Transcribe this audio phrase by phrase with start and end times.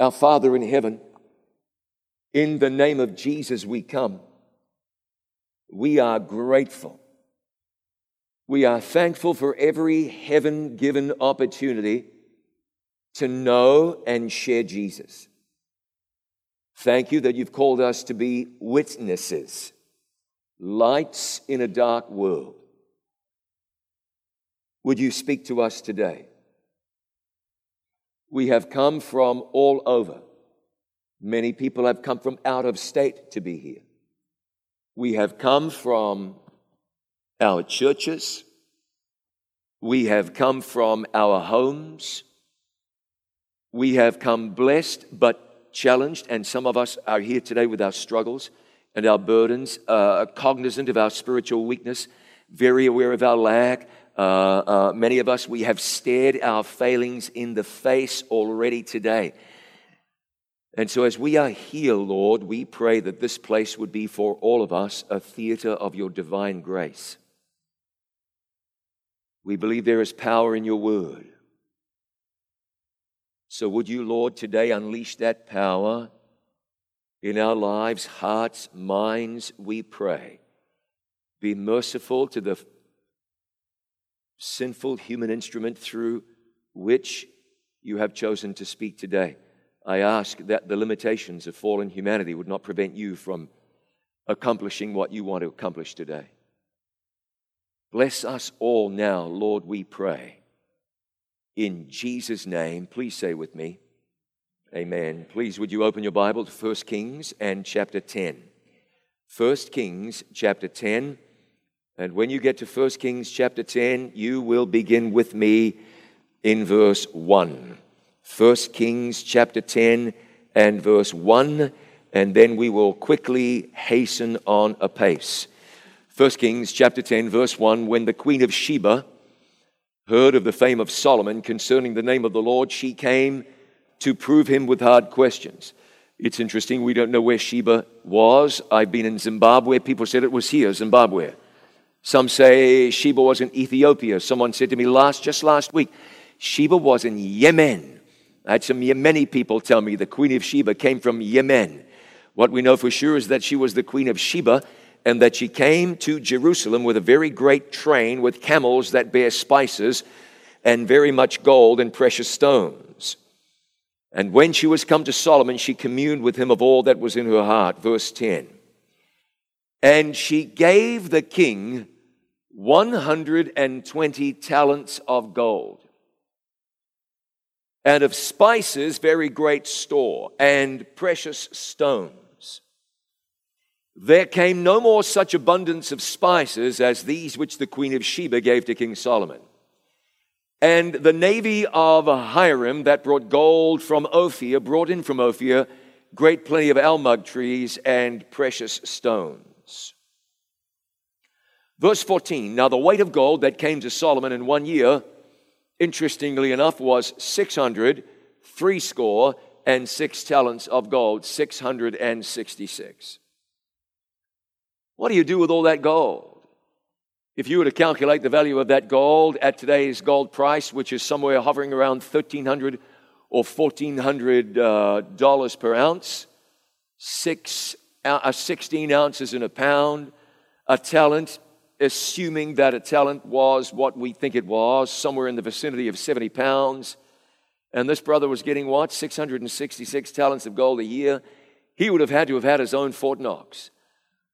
[0.00, 0.98] Our Father in heaven,
[2.32, 4.20] in the name of Jesus we come.
[5.70, 6.98] We are grateful.
[8.48, 12.06] We are thankful for every heaven given opportunity
[13.14, 15.28] to know and share Jesus.
[16.78, 19.74] Thank you that you've called us to be witnesses,
[20.58, 22.54] lights in a dark world.
[24.82, 26.29] Would you speak to us today?
[28.30, 30.20] We have come from all over.
[31.20, 33.82] Many people have come from out of state to be here.
[34.96, 36.36] We have come from
[37.40, 38.44] our churches.
[39.80, 42.22] We have come from our homes.
[43.72, 47.92] We have come blessed but challenged, and some of us are here today with our
[47.92, 48.50] struggles
[48.94, 52.08] and our burdens, uh, cognizant of our spiritual weakness,
[52.50, 53.88] very aware of our lack,
[54.20, 59.32] uh, uh, many of us, we have stared our failings in the face already today.
[60.76, 64.34] And so, as we are here, Lord, we pray that this place would be for
[64.42, 67.16] all of us a theater of your divine grace.
[69.42, 71.24] We believe there is power in your word.
[73.48, 76.10] So, would you, Lord, today unleash that power
[77.22, 80.40] in our lives, hearts, minds, we pray.
[81.40, 82.62] Be merciful to the
[84.40, 86.24] sinful human instrument through
[86.74, 87.26] which
[87.82, 89.36] you have chosen to speak today.
[89.86, 93.48] I ask that the limitations of fallen humanity would not prevent you from
[94.26, 96.26] accomplishing what you want to accomplish today.
[97.92, 100.38] Bless us all now, Lord, we pray.
[101.56, 103.78] In Jesus' name, please say with me,
[104.74, 105.26] Amen.
[105.32, 108.40] Please, would you open your Bible to 1 Kings and chapter 10?
[109.36, 111.18] 1 Kings chapter 10
[112.00, 115.76] and when you get to 1 Kings chapter 10, you will begin with me
[116.42, 117.76] in verse 1.
[118.38, 120.14] 1 Kings chapter 10
[120.54, 121.70] and verse 1,
[122.14, 125.46] and then we will quickly hasten on apace.
[126.16, 129.04] 1 Kings chapter 10, verse 1 When the queen of Sheba
[130.08, 133.44] heard of the fame of Solomon concerning the name of the Lord, she came
[133.98, 135.74] to prove him with hard questions.
[136.18, 138.62] It's interesting, we don't know where Sheba was.
[138.72, 139.80] I've been in Zimbabwe.
[139.80, 141.34] People said it was here, Zimbabwe.
[142.02, 144.20] Some say Sheba was in Ethiopia.
[144.20, 145.92] Someone said to me last, just last week,
[146.38, 148.00] Sheba was in Yemen.
[148.46, 151.84] I had some Yemeni people tell me the Queen of Sheba came from Yemen.
[152.34, 154.62] What we know for sure is that she was the Queen of Sheba
[155.04, 159.30] and that she came to Jerusalem with a very great train with camels that bear
[159.30, 160.02] spices
[160.64, 163.16] and very much gold and precious stones.
[164.12, 167.16] And when she was come to Solomon, she communed with him of all that was
[167.16, 167.80] in her heart.
[167.80, 168.48] Verse 10.
[169.82, 171.88] And she gave the king
[172.50, 175.80] 120 talents of gold,
[177.84, 182.60] and of spices very great store, and precious stones.
[183.96, 188.40] There came no more such abundance of spices as these which the queen of Sheba
[188.40, 189.40] gave to King Solomon.
[190.62, 195.66] And the navy of Hiram that brought gold from Ophir brought in from Ophir
[196.14, 199.49] great plenty of almug trees and precious stones.
[201.78, 205.02] Verse 14 Now the weight of gold that came to Solomon in one year,
[205.78, 208.04] interestingly enough, was 600,
[208.42, 209.34] three score,
[209.66, 213.18] and six talents of gold, 666.
[214.96, 216.40] What do you do with all that gold?
[217.36, 220.92] If you were to calculate the value of that gold at today's gold price, which
[220.92, 222.78] is somewhere hovering around 1300
[223.30, 226.26] or 1400 uh, dollars per ounce,
[226.98, 230.12] six, uh, 16 ounces in a pound,
[230.66, 231.38] a talent
[231.80, 235.98] assuming that a talent was what we think it was, somewhere in the vicinity of
[235.98, 236.96] 70 pounds.
[237.72, 238.92] And this brother was getting what?
[238.92, 241.22] 666 talents of gold a year.
[241.76, 243.70] He would have had to have had his own Fort Knox.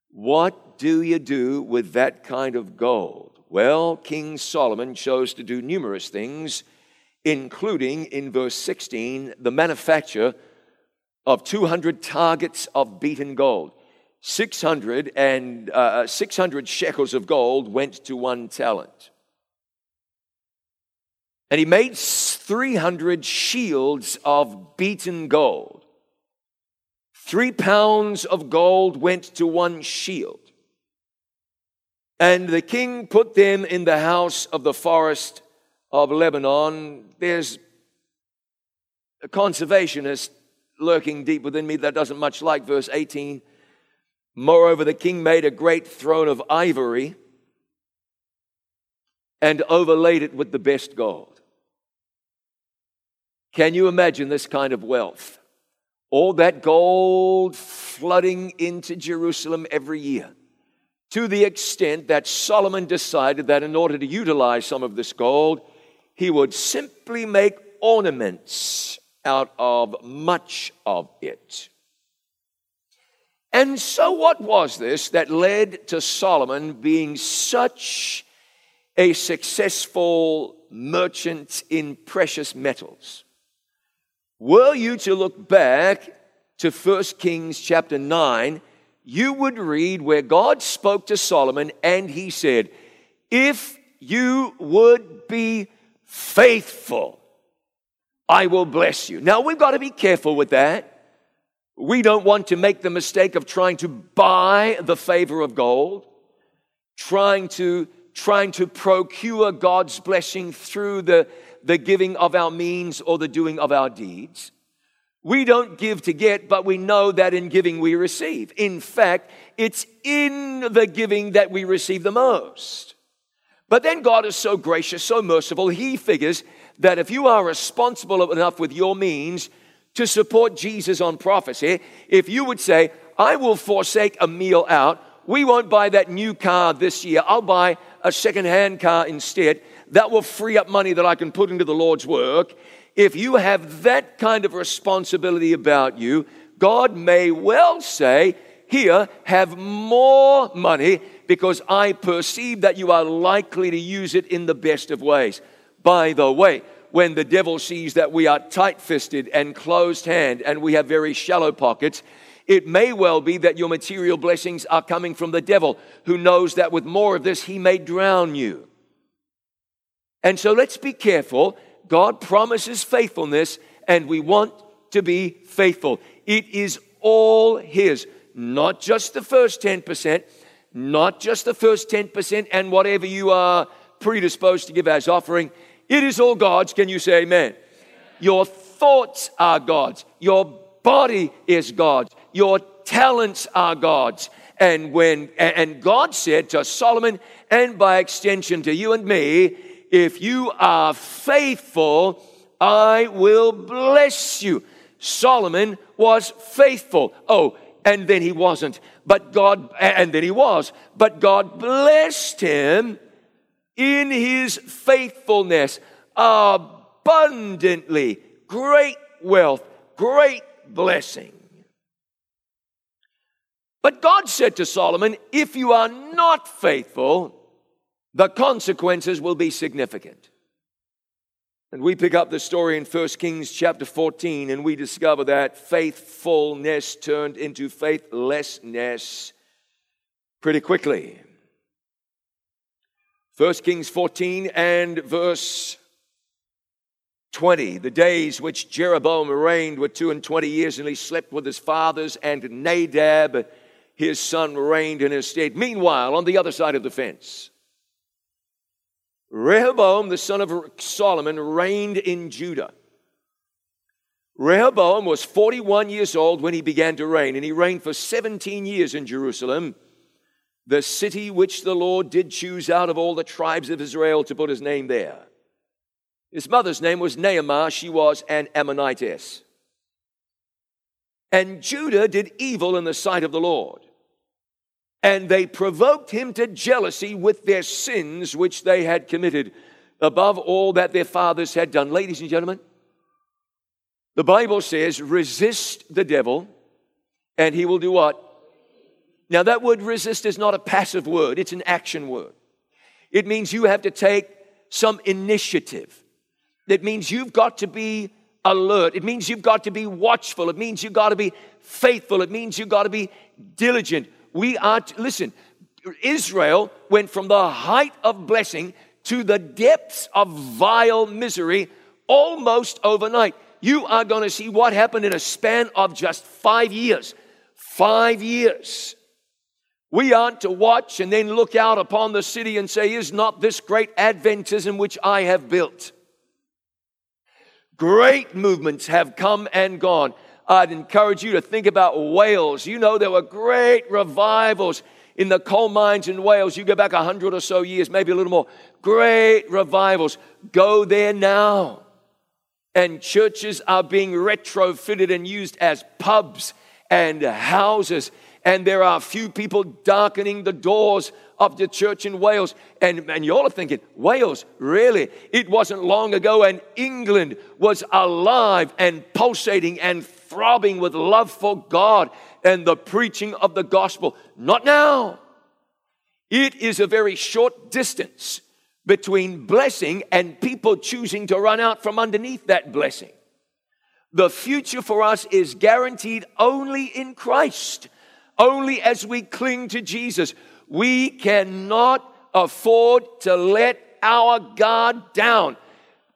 [0.09, 3.39] What do you do with that kind of gold?
[3.49, 6.63] Well, King Solomon chose to do numerous things,
[7.23, 10.33] including in verse 16, the manufacture
[11.27, 13.73] of 200 targets of beaten gold.
[14.21, 19.11] 600 and uh, 600 shekels of gold went to one talent.
[21.51, 25.83] And he made 300 shields of beaten gold.
[27.13, 30.39] Three pounds of gold went to one shield.
[32.21, 35.41] And the king put them in the house of the forest
[35.91, 37.03] of Lebanon.
[37.19, 37.59] There's
[39.21, 40.29] a conservationist
[40.79, 43.41] lurking deep within me that doesn't much like verse 18
[44.39, 47.15] Moreover, the king made a great throne of ivory
[49.41, 51.41] and overlaid it with the best gold.
[53.51, 55.39] Can you imagine this kind of wealth?
[56.09, 60.33] all that gold flooding into Jerusalem every year.
[61.11, 65.61] To the extent that Solomon decided that in order to utilize some of this gold,
[66.15, 71.69] he would simply make ornaments out of much of it.
[73.53, 78.25] And so, what was this that led to Solomon being such
[78.97, 83.23] a successful merchant in precious metals?
[84.39, 86.13] Were you to look back
[86.57, 88.61] to 1 Kings chapter 9,
[89.03, 92.69] you would read where God spoke to Solomon and he said,
[93.31, 95.67] If you would be
[96.03, 97.19] faithful,
[98.29, 99.21] I will bless you.
[99.21, 100.93] Now, we've got to be careful with that.
[101.77, 106.05] We don't want to make the mistake of trying to buy the favor of gold,
[106.97, 111.27] trying to, trying to procure God's blessing through the,
[111.63, 114.51] the giving of our means or the doing of our deeds.
[115.23, 118.51] We don't give to get, but we know that in giving we receive.
[118.55, 122.95] In fact, it's in the giving that we receive the most.
[123.69, 126.43] But then God is so gracious, so merciful, He figures
[126.79, 129.49] that if you are responsible enough with your means
[129.95, 135.03] to support Jesus on prophecy, if you would say, I will forsake a meal out,
[135.25, 140.11] we won't buy that new car this year, I'll buy a second-hand car instead, that
[140.11, 142.53] will free up money that I can put into the Lord's work.
[142.95, 146.25] If you have that kind of responsibility about you,
[146.57, 148.35] God may well say,
[148.67, 154.45] Here, have more money because I perceive that you are likely to use it in
[154.45, 155.41] the best of ways.
[155.83, 160.41] By the way, when the devil sees that we are tight fisted and closed hand
[160.41, 162.01] and we have very shallow pockets,
[162.47, 166.55] it may well be that your material blessings are coming from the devil, who knows
[166.55, 168.67] that with more of this, he may drown you.
[170.23, 171.57] And so let's be careful.
[171.87, 174.53] God promises faithfulness, and we want
[174.91, 175.99] to be faithful.
[176.25, 180.23] It is all His, not just the first 10%,
[180.73, 183.67] not just the first 10%, and whatever you are
[183.99, 185.51] predisposed to give as offering.
[185.89, 186.73] It is all God's.
[186.73, 187.55] Can you say amen?
[188.19, 190.05] Your thoughts are God's.
[190.19, 192.13] Your body is God's.
[192.33, 194.29] Your talents are God's.
[194.59, 197.19] And when and God said to Solomon
[197.51, 199.55] and by extension to you and me,
[199.91, 202.23] if you are faithful,
[202.59, 204.63] I will bless you.
[204.99, 207.13] Solomon was faithful.
[207.27, 208.79] Oh, and then he wasn't.
[209.05, 210.73] But God, and then he was.
[210.97, 212.99] But God blessed him
[213.77, 215.79] in his faithfulness
[216.15, 219.63] abundantly, great wealth,
[219.95, 221.31] great blessing.
[223.81, 227.33] But God said to Solomon, If you are not faithful,
[228.13, 230.29] the consequences will be significant.
[231.71, 235.57] And we pick up the story in 1 Kings chapter 14, and we discover that
[235.57, 239.33] faithfulness turned into faithlessness
[240.41, 241.21] pretty quickly.
[243.37, 245.77] 1 Kings 14 and verse
[247.33, 247.77] 20.
[247.77, 251.59] The days which Jeroboam reigned were two and twenty years, and he slept with his
[251.59, 253.45] fathers, and Nadab,
[253.93, 255.55] his son, reigned in his stead.
[255.55, 257.51] Meanwhile, on the other side of the fence,
[259.29, 262.73] Rehoboam, the son of Solomon, reigned in Judah.
[264.35, 268.65] Rehoboam was 41 years old when he began to reign, and he reigned for 17
[268.65, 269.75] years in Jerusalem
[270.67, 274.35] the city which the Lord did choose out of all the tribes of Israel to
[274.35, 275.17] put his name there.
[276.29, 279.43] His mother's name was Naamah, she was an Ammonitess.
[281.31, 283.81] And Judah did evil in the sight of the Lord.
[285.01, 289.53] And they provoked him to jealousy with their sins which they had committed
[290.01, 291.91] above all that their fathers had done.
[291.91, 292.59] Ladies and gentlemen,
[294.15, 296.47] the Bible says, resist the devil,
[297.37, 298.26] and he will do what?
[299.29, 302.33] Now, that word resist is not a passive word, it's an action word.
[303.11, 304.29] It means you have to take
[304.69, 306.03] some initiative.
[306.67, 308.11] It means you've got to be
[308.43, 308.95] alert.
[308.95, 310.49] It means you've got to be watchful.
[310.49, 312.21] It means you've got to be faithful.
[312.21, 313.09] It means you've got to be
[313.55, 314.07] diligent.
[314.33, 315.33] We are, to, listen,
[316.01, 318.73] Israel went from the height of blessing
[319.05, 321.69] to the depths of vile misery
[322.07, 323.35] almost overnight.
[323.61, 327.15] You are going to see what happened in a span of just five years.
[327.55, 328.96] Five years.
[329.89, 333.41] We aren't to watch and then look out upon the city and say, Is not
[333.41, 335.91] this great Adventism which I have built?
[337.77, 340.13] Great movements have come and gone.
[340.47, 342.65] I'd encourage you to think about Wales.
[342.65, 344.81] You know, there were great revivals
[345.15, 346.57] in the coal mines in Wales.
[346.57, 348.47] You go back a hundred or so years, maybe a little more.
[348.81, 350.17] Great revivals.
[350.51, 351.87] Go there now
[352.77, 356.53] and churches are being retrofitted and used as pubs
[356.91, 358.11] and houses.
[358.47, 362.55] And there are a few people darkening the doors of the church in Wales.
[362.81, 365.09] And, and you all are thinking, Wales, really?
[365.33, 371.61] It wasn't long ago, and England was alive and pulsating and throbbing with love for
[371.61, 372.09] God
[372.41, 374.15] and the preaching of the gospel.
[374.37, 375.19] Not now.
[376.29, 378.39] It is a very short distance
[378.85, 383.11] between blessing and people choosing to run out from underneath that blessing.
[384.13, 387.89] The future for us is guaranteed only in Christ,
[388.37, 390.33] only as we cling to Jesus.
[390.67, 395.57] We cannot afford to let our God down.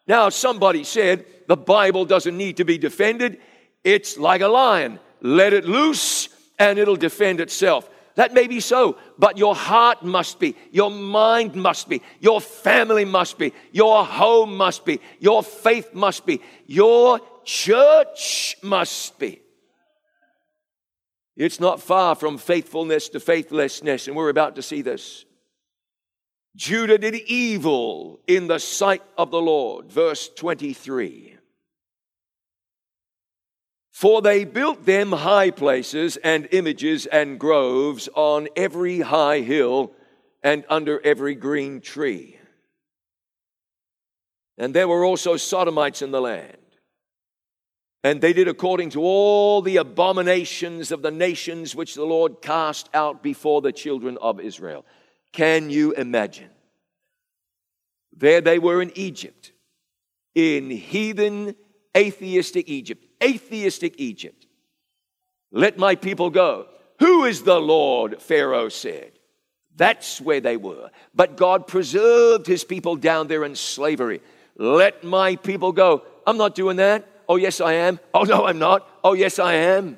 [0.07, 3.39] Now, somebody said the Bible doesn't need to be defended.
[3.83, 4.99] It's like a lion.
[5.21, 7.89] Let it loose and it'll defend itself.
[8.15, 13.05] That may be so, but your heart must be, your mind must be, your family
[13.05, 19.41] must be, your home must be, your faith must be, your church must be.
[21.35, 25.25] It's not far from faithfulness to faithlessness, and we're about to see this.
[26.55, 29.91] Judah did evil in the sight of the Lord.
[29.91, 31.37] Verse 23.
[33.91, 39.93] For they built them high places and images and groves on every high hill
[40.43, 42.37] and under every green tree.
[44.57, 46.57] And there were also Sodomites in the land.
[48.03, 52.89] And they did according to all the abominations of the nations which the Lord cast
[52.93, 54.85] out before the children of Israel.
[55.31, 56.49] Can you imagine?
[58.17, 59.51] There they were in Egypt,
[60.33, 61.55] in heathen,
[61.95, 64.47] atheistic Egypt, atheistic Egypt.
[65.51, 66.67] Let my people go.
[66.99, 68.21] Who is the Lord?
[68.21, 69.11] Pharaoh said.
[69.75, 70.89] That's where they were.
[71.15, 74.21] But God preserved his people down there in slavery.
[74.57, 76.03] Let my people go.
[76.27, 77.07] I'm not doing that.
[77.27, 77.99] Oh, yes, I am.
[78.13, 78.87] Oh, no, I'm not.
[79.03, 79.97] Oh, yes, I am.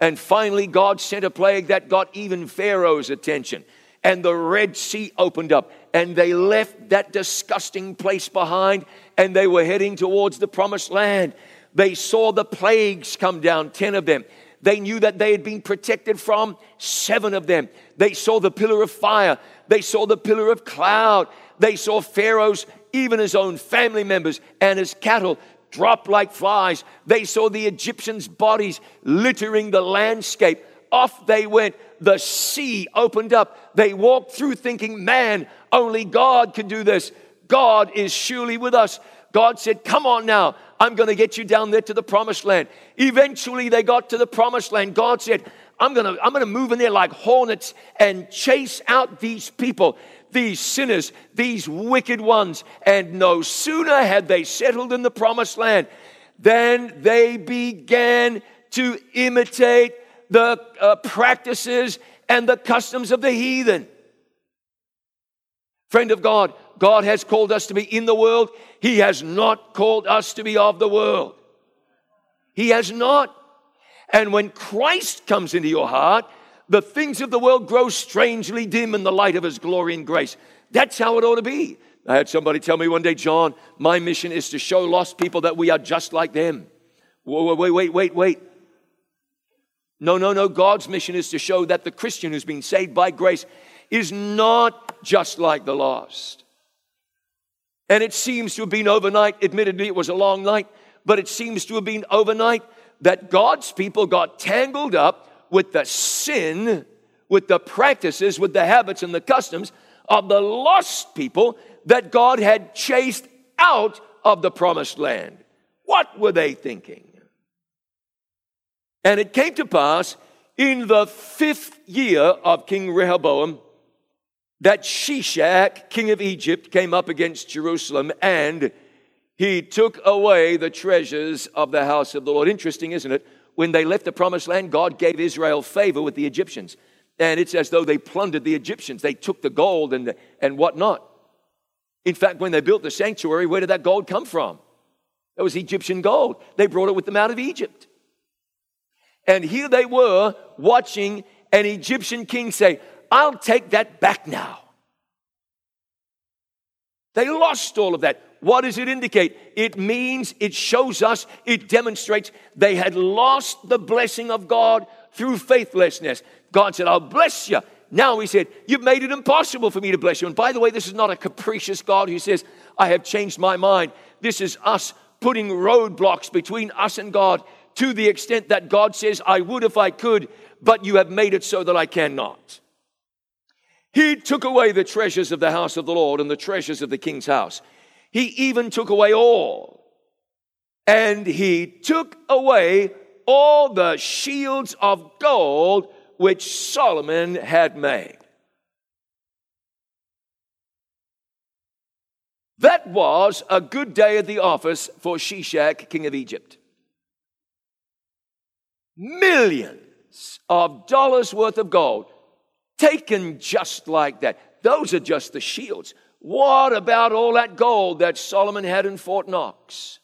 [0.00, 3.64] And finally, God sent a plague that got even Pharaoh's attention.
[4.02, 8.86] And the Red Sea opened up, and they left that disgusting place behind,
[9.18, 11.34] and they were heading towards the promised land.
[11.74, 14.24] They saw the plagues come down, 10 of them.
[14.62, 17.68] They knew that they had been protected from seven of them.
[17.96, 19.38] They saw the pillar of fire.
[19.68, 21.28] They saw the pillar of cloud.
[21.58, 25.38] They saw Pharaoh's, even his own family members and his cattle
[25.70, 26.84] dropped like flies.
[27.06, 30.64] They saw the Egyptians' bodies littering the landscape.
[30.92, 31.76] Off they went.
[32.00, 33.76] The sea opened up.
[33.76, 37.12] They walked through thinking, man, only God can do this.
[37.46, 39.00] God is surely with us.
[39.32, 42.44] God said, Come on now, I'm going to get you down there to the promised
[42.44, 42.68] land.
[42.96, 44.94] Eventually, they got to the promised land.
[44.94, 48.82] God said, I'm going to, I'm going to move in there like hornets and chase
[48.86, 49.98] out these people
[50.32, 52.64] these sinners, these wicked ones.
[52.82, 55.86] And no sooner had they settled in the promised land
[56.38, 59.94] than they began to imitate
[60.30, 63.88] the uh, practices and the customs of the heathen.
[65.88, 68.50] Friend of God, God has called us to be in the world.
[68.80, 71.34] He has not called us to be of the world.
[72.54, 73.36] He has not.
[74.12, 76.26] And when Christ comes into your heart,
[76.70, 80.06] the things of the world grow strangely dim in the light of His glory and
[80.06, 80.36] grace.
[80.70, 81.76] That's how it ought to be.
[82.06, 85.42] I had somebody tell me one day, John, my mission is to show lost people
[85.42, 86.68] that we are just like them.
[87.24, 88.38] Wait, wait, wait, wait, wait.
[89.98, 90.48] No, no, no.
[90.48, 93.46] God's mission is to show that the Christian who's been saved by grace
[93.90, 96.44] is not just like the lost.
[97.88, 99.42] And it seems to have been overnight.
[99.42, 100.68] Admittedly, it was a long night,
[101.04, 102.62] but it seems to have been overnight
[103.00, 106.84] that God's people got tangled up with the sin,
[107.28, 109.72] with the practices, with the habits and the customs
[110.08, 113.26] of the lost people that God had chased
[113.58, 115.38] out of the promised land.
[115.84, 117.04] What were they thinking?
[119.04, 120.16] And it came to pass
[120.56, 123.58] in the fifth year of King Rehoboam
[124.60, 128.70] that Shishak, king of Egypt, came up against Jerusalem and
[129.36, 132.46] he took away the treasures of the house of the Lord.
[132.46, 133.26] Interesting, isn't it?
[133.60, 136.78] When they left the promised land, God gave Israel favor with the Egyptians.
[137.18, 139.02] And it's as though they plundered the Egyptians.
[139.02, 141.06] They took the gold and, the, and whatnot.
[142.06, 144.58] In fact, when they built the sanctuary, where did that gold come from?
[145.36, 146.42] That was Egyptian gold.
[146.56, 147.86] They brought it with them out of Egypt.
[149.26, 152.80] And here they were watching an Egyptian king say,
[153.12, 154.60] I'll take that back now.
[157.12, 158.24] They lost all of that.
[158.40, 159.36] What does it indicate?
[159.54, 165.38] It means, it shows us, it demonstrates they had lost the blessing of God through
[165.38, 166.22] faithlessness.
[166.52, 167.60] God said, I'll bless you.
[167.90, 170.26] Now he said, You've made it impossible for me to bless you.
[170.26, 172.44] And by the way, this is not a capricious God who says,
[172.78, 173.92] I have changed my mind.
[174.20, 177.42] This is us putting roadblocks between us and God
[177.74, 180.28] to the extent that God says, I would if I could,
[180.62, 182.60] but you have made it so that I cannot.
[183.92, 186.90] He took away the treasures of the house of the Lord and the treasures of
[186.90, 187.60] the king's house.
[188.10, 189.84] He even took away all.
[190.86, 192.90] And he took away
[193.26, 198.18] all the shields of gold which Solomon had made.
[202.58, 206.58] That was a good day at the office for Shishak, king of Egypt.
[208.96, 212.12] Millions of dollars worth of gold
[212.76, 214.62] taken just like that.
[214.62, 215.94] Those are just the shields.
[216.20, 219.98] What about all that gold that Solomon had in Fort Knox?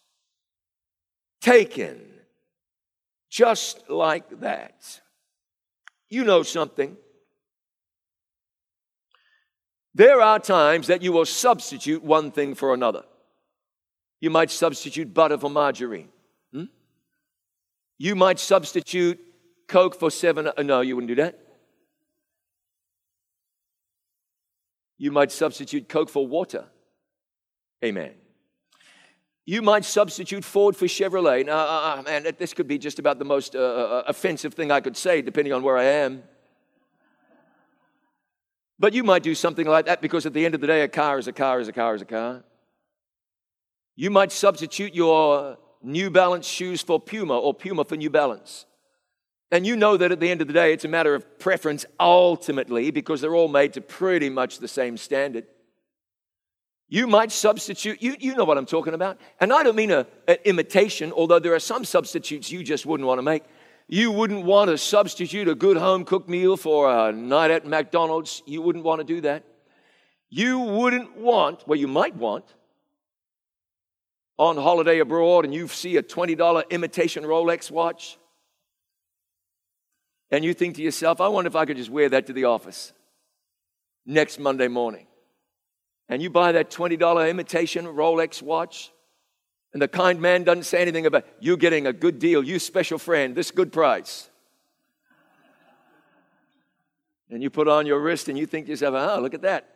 [1.41, 2.01] Taken
[3.29, 5.01] just like that.
[6.09, 6.97] You know something.
[9.95, 13.05] There are times that you will substitute one thing for another.
[14.21, 16.09] You might substitute butter for margarine.
[16.53, 16.65] Hmm?
[17.99, 19.21] You might substitute
[19.69, 20.49] Coke for seven.
[20.49, 21.39] Uh, no, you wouldn't do that.
[24.99, 26.65] You might substitute Coke for water.
[27.85, 28.13] Amen.
[29.45, 31.47] You might substitute Ford for Chevrolet.
[31.47, 34.73] Now, uh, uh man, this could be just about the most uh, uh, offensive thing
[34.73, 36.25] I could say, depending on where I am.
[38.79, 40.89] But you might do something like that because at the end of the day, a
[40.89, 42.43] car is a car is a car is a car.
[43.95, 48.67] You might substitute your New Balance shoes for Puma or Puma for New Balance.
[49.53, 51.87] And you know that at the end of the day, it's a matter of preference
[52.01, 55.47] ultimately because they're all made to pretty much the same standard.
[56.89, 59.19] You might substitute, you, you know what I'm talking about.
[59.41, 60.07] And I don't mean an
[60.45, 63.45] imitation, although there are some substitutes you just wouldn't want to make.
[63.89, 68.43] You wouldn't want to substitute a good home cooked meal for a night at McDonald's.
[68.47, 69.45] You wouldn't want to do that.
[70.29, 72.45] You wouldn't want, well, you might want,
[74.39, 78.19] on holiday abroad and you see a $20 imitation Rolex watch.
[80.31, 82.45] And you think to yourself, I wonder if I could just wear that to the
[82.45, 82.93] office
[84.05, 85.07] next Monday morning.
[86.09, 88.91] And you buy that $20 imitation Rolex watch
[89.77, 92.99] and the kind man doesn't say anything about you getting a good deal, you special
[92.99, 94.31] friend, this good price.
[97.29, 99.69] And you put on your wrist and you think to yourself, oh, look at that.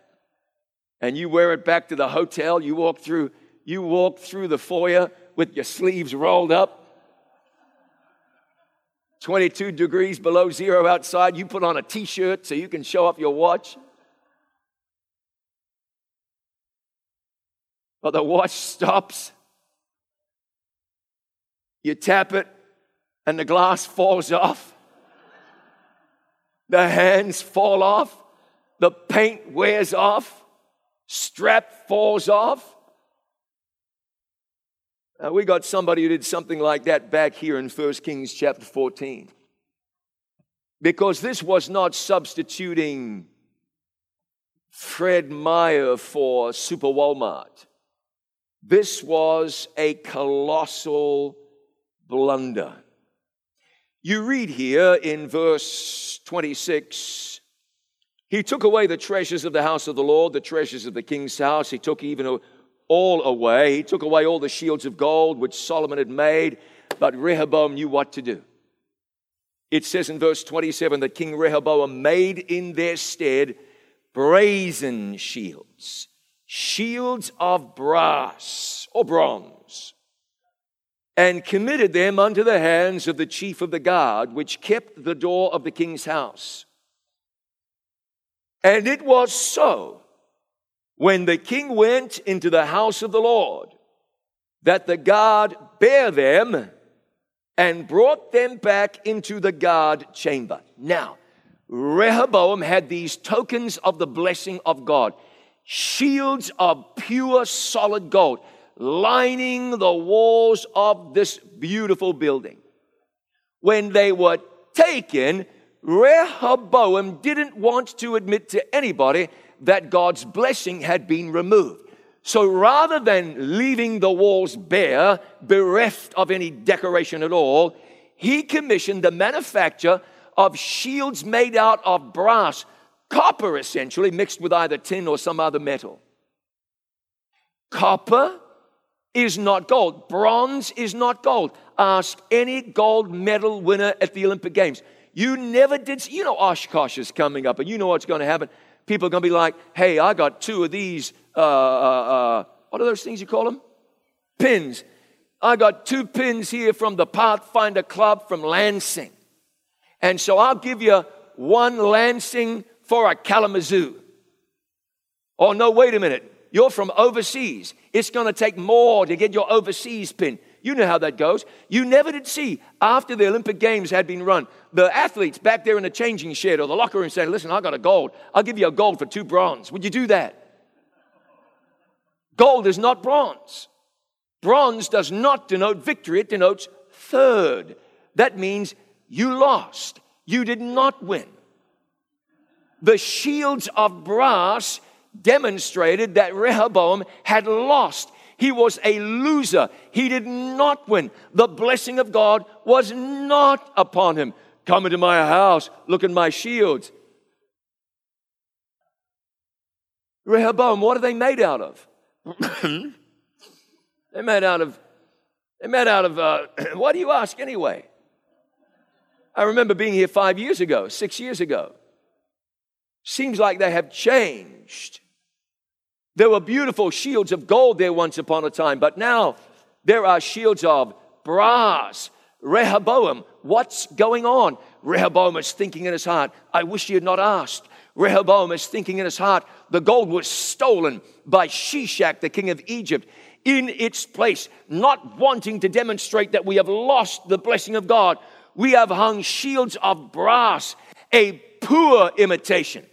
[1.03, 2.63] And you wear it back to the hotel.
[2.63, 3.31] You walk through,
[3.67, 6.80] you walk through the foyer with your sleeves rolled up.
[9.21, 11.37] 22 degrees below zero outside.
[11.37, 13.77] You put on a t shirt so you can show off your watch.
[18.03, 19.33] But the watch stops
[21.83, 22.47] you tap it,
[23.27, 24.75] and the glass falls off.
[26.69, 28.15] The hands fall off.
[28.79, 30.45] The paint wears off.
[31.07, 32.77] Strap falls off.
[35.21, 38.65] Now, we got somebody who did something like that back here in 1 Kings chapter
[38.65, 39.29] 14.
[40.81, 43.27] Because this was not substituting
[44.71, 47.67] Fred Meyer for Super Walmart.
[48.63, 51.37] This was a colossal
[52.07, 52.77] blunder.
[54.03, 57.41] You read here in verse 26
[58.29, 61.03] He took away the treasures of the house of the Lord, the treasures of the
[61.03, 61.69] king's house.
[61.69, 62.41] He took even
[62.91, 63.77] all away.
[63.77, 66.59] He took away all the shields of gold which Solomon had made,
[66.99, 68.43] but Rehoboam knew what to do.
[69.71, 73.55] It says in verse 27 that King Rehoboam made in their stead
[74.13, 76.09] brazen shields,
[76.47, 79.95] shields of brass or bronze
[81.21, 85.15] and committed them unto the hands of the chief of the guard, which kept the
[85.15, 86.65] door of the king's house.
[88.65, 90.00] And it was so,
[91.01, 93.71] when the king went into the house of the Lord,
[94.65, 96.71] that the guard bare them
[97.57, 100.61] and brought them back into the guard chamber.
[100.77, 101.17] Now,
[101.69, 105.15] Rehoboam had these tokens of the blessing of God,
[105.65, 108.41] shields of pure solid gold
[108.77, 112.59] lining the walls of this beautiful building.
[113.61, 114.37] When they were
[114.75, 115.47] taken,
[115.81, 119.31] Rehoboam didn't want to admit to anybody
[119.61, 121.89] that God's blessing had been removed.
[122.23, 127.77] So rather than leaving the walls bare, bereft of any decoration at all,
[128.17, 130.03] he commissioned the manufacture
[130.37, 132.65] of shields made out of brass,
[133.09, 136.01] copper essentially, mixed with either tin or some other metal.
[137.71, 138.39] Copper
[139.15, 140.09] is not gold.
[140.09, 141.53] Bronze is not gold.
[141.79, 144.83] Ask any gold medal winner at the Olympic Games.
[145.13, 146.07] You never did.
[146.07, 148.49] You know Oshkosh is coming up, and you know what's going to happen.
[148.91, 151.13] People are going to be like, "Hey, I got two of these.
[151.37, 153.61] Uh, uh, uh, what are those things you call them?
[154.37, 154.83] Pins.
[155.41, 159.13] I got two pins here from the Pathfinder Club from Lansing.
[160.03, 161.05] And so I'll give you
[161.37, 163.95] one Lansing for a Kalamazoo.
[165.39, 166.49] Oh, no, wait a minute.
[166.51, 167.75] You're from overseas.
[167.93, 170.41] It's going to take more to get your overseas pin.
[170.63, 171.45] You know how that goes.
[171.69, 175.77] You never did see, after the Olympic Games had been run, the athletes back there
[175.77, 178.13] in the changing shed or the locker room saying, Listen, I got a gold.
[178.35, 179.73] I'll give you a gold for two bronze.
[179.73, 180.37] Would you do that?
[182.37, 183.69] Gold is not bronze.
[184.41, 187.77] Bronze does not denote victory, it denotes third.
[188.15, 188.75] That means
[189.09, 190.01] you lost.
[190.25, 191.27] You did not win.
[192.83, 194.81] The shields of brass
[195.21, 198.11] demonstrated that Rehoboam had lost.
[198.37, 199.69] He was a loser.
[199.91, 201.11] He did not win.
[201.35, 204.33] The blessing of God was not upon him.
[204.67, 206.93] Come into my house, look at my shields.
[210.25, 211.87] Rehoboam, what are they made out of?
[214.13, 214.79] they're made out of,
[215.61, 217.85] they're made out of, uh, what do you ask anyway?
[219.35, 221.75] I remember being here five years ago, six years ago.
[223.03, 225.01] Seems like they have changed.
[226.17, 229.37] There were beautiful shields of gold there once upon a time, but now
[229.85, 230.95] there are shields of
[231.25, 232.11] brass.
[232.43, 234.57] Rehoboam, what's going on?
[234.83, 237.69] Rehoboam is thinking in his heart, I wish he had not asked.
[237.95, 242.61] Rehoboam is thinking in his heart, the gold was stolen by Shishak, the king of
[242.67, 243.07] Egypt,
[243.45, 248.19] in its place, not wanting to demonstrate that we have lost the blessing of God.
[248.55, 250.77] We have hung shields of brass,
[251.13, 252.87] a poor imitation,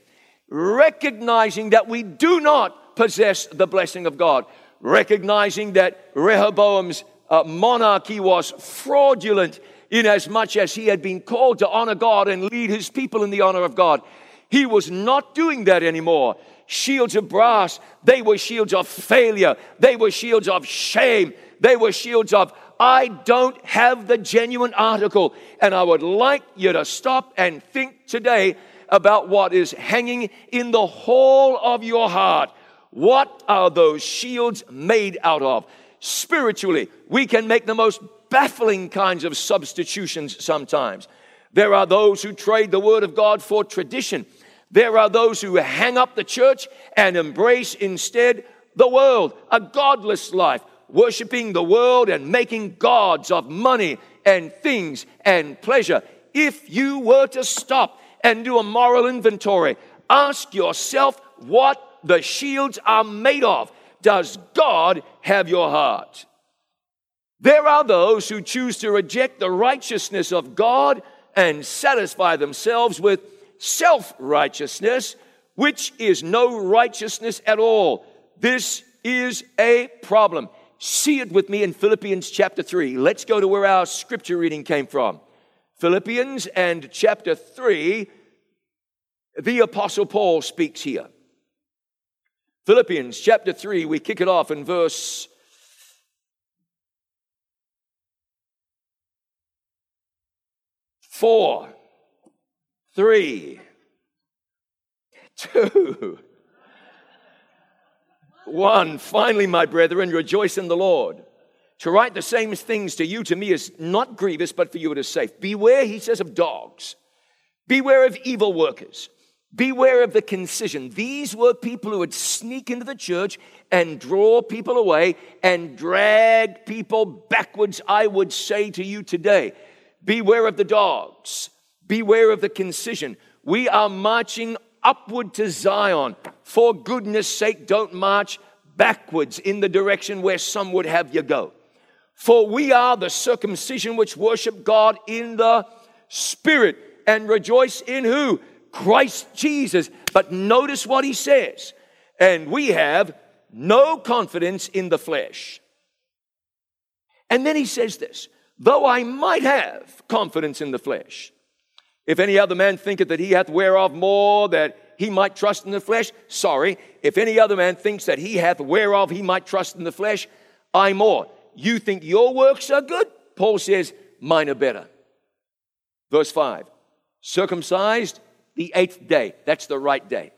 [0.50, 4.46] recognizing that we do not possess the blessing of God,
[4.80, 9.60] recognizing that Rehoboam's uh, monarchy was fraudulent
[9.90, 13.24] inasmuch as much as he had been called to honor God and lead his people
[13.24, 14.02] in the honor of God.
[14.50, 16.38] He was not doing that anymore.
[16.66, 19.56] Shields of brass, they were shields of failure.
[19.80, 21.34] They were shields of shame.
[21.60, 25.34] They were shields of, I don't have the genuine article.
[25.62, 28.56] And I would like you to stop and think today
[28.90, 32.52] about what is hanging in the hall of your heart.
[32.92, 35.66] What are those shields made out of?
[36.00, 41.08] Spiritually, we can make the most baffling kinds of substitutions sometimes.
[41.54, 44.26] There are those who trade the Word of God for tradition.
[44.70, 48.44] There are those who hang up the church and embrace instead
[48.76, 55.06] the world, a godless life, worshiping the world and making gods of money and things
[55.22, 56.04] and pleasure.
[56.34, 59.78] If you were to stop and do a moral inventory,
[60.10, 63.72] ask yourself what the shields are made of.
[64.08, 66.28] Does God have your heart?
[67.42, 71.02] There are those who choose to reject the righteousness of God
[71.36, 73.20] and satisfy themselves with
[73.58, 75.18] self righteousness,
[75.56, 78.06] which is no righteousness at all.
[78.40, 80.48] This is a problem.
[80.80, 82.96] See it with me in Philippians chapter 3.
[82.98, 85.20] Let's go to where our scripture reading came from.
[85.82, 88.10] Philippians and chapter 3,
[89.38, 91.08] the Apostle Paul speaks here.
[92.68, 95.30] Philippians chapter 3, we kick it off in verse
[101.00, 101.70] 4
[102.94, 103.62] three,
[105.38, 106.20] two,
[108.44, 108.98] one.
[108.98, 111.24] Finally, my brethren, rejoice in the Lord.
[111.80, 114.92] To write the same things to you, to me, is not grievous, but for you
[114.92, 115.40] it is safe.
[115.40, 116.98] Beware, he says, of dogs.
[117.66, 119.08] Beware of evil workers.
[119.56, 120.90] Beware of the concision.
[120.90, 123.40] These were people who would sneak into the church
[123.72, 129.54] and draw people away and drag people backwards, I would say to you today.
[130.04, 131.50] Beware of the dogs.
[131.88, 133.18] Beware of the concision.
[133.44, 136.16] We are marching upward to Zion.
[136.44, 138.40] For goodness sake, don't march
[138.76, 141.54] backwards in the direction where some would have you go.
[142.14, 145.66] For we are the circumcision which worship God in the
[146.10, 148.40] Spirit and rejoice in who?
[148.78, 149.90] Christ Jesus.
[150.14, 151.74] But notice what he says.
[152.20, 153.16] And we have
[153.52, 155.60] no confidence in the flesh.
[157.30, 158.28] And then he says this
[158.60, 161.32] though I might have confidence in the flesh.
[162.06, 165.72] If any other man thinketh that he hath whereof more that he might trust in
[165.72, 166.78] the flesh, sorry.
[167.02, 170.28] If any other man thinks that he hath whereof he might trust in the flesh,
[170.74, 171.28] I more.
[171.56, 173.08] You think your works are good?
[173.36, 174.88] Paul says, mine are better.
[176.12, 176.66] Verse 5
[177.22, 178.20] circumcised
[178.58, 180.34] the eighth day, that's the right day.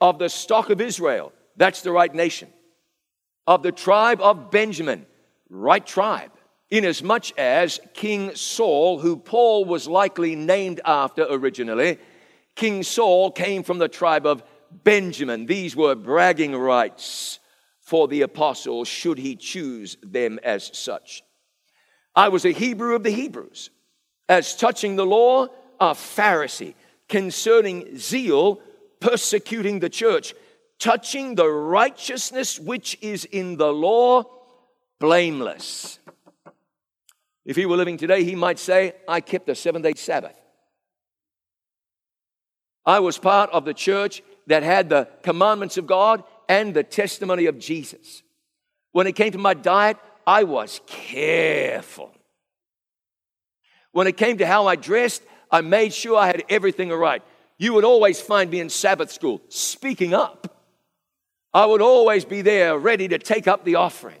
[0.00, 2.48] Of the stock of Israel, that's the right nation.
[3.46, 5.04] Of the tribe of Benjamin,
[5.50, 6.30] right tribe
[6.70, 11.98] inasmuch as King Saul, who Paul was likely named after originally,
[12.54, 15.46] King Saul came from the tribe of Benjamin.
[15.46, 17.40] These were bragging rights
[17.80, 21.24] for the apostles, should he choose them as such.
[22.14, 23.70] I was a Hebrew of the Hebrews.
[24.28, 25.48] As touching the law,
[25.80, 26.74] a Pharisee.
[27.08, 28.60] Concerning zeal,
[29.00, 30.34] persecuting the church.
[30.78, 34.24] Touching the righteousness which is in the law,
[34.98, 35.98] blameless.
[37.44, 40.38] If he were living today, he might say, I kept the seven day Sabbath.
[42.86, 47.46] I was part of the church that had the commandments of God and the testimony
[47.46, 48.22] of Jesus.
[48.92, 52.12] When it came to my diet, I was careful.
[53.92, 57.22] When it came to how I dressed, I made sure I had everything right.
[57.58, 60.64] You would always find me in Sabbath school speaking up.
[61.52, 64.20] I would always be there ready to take up the offering.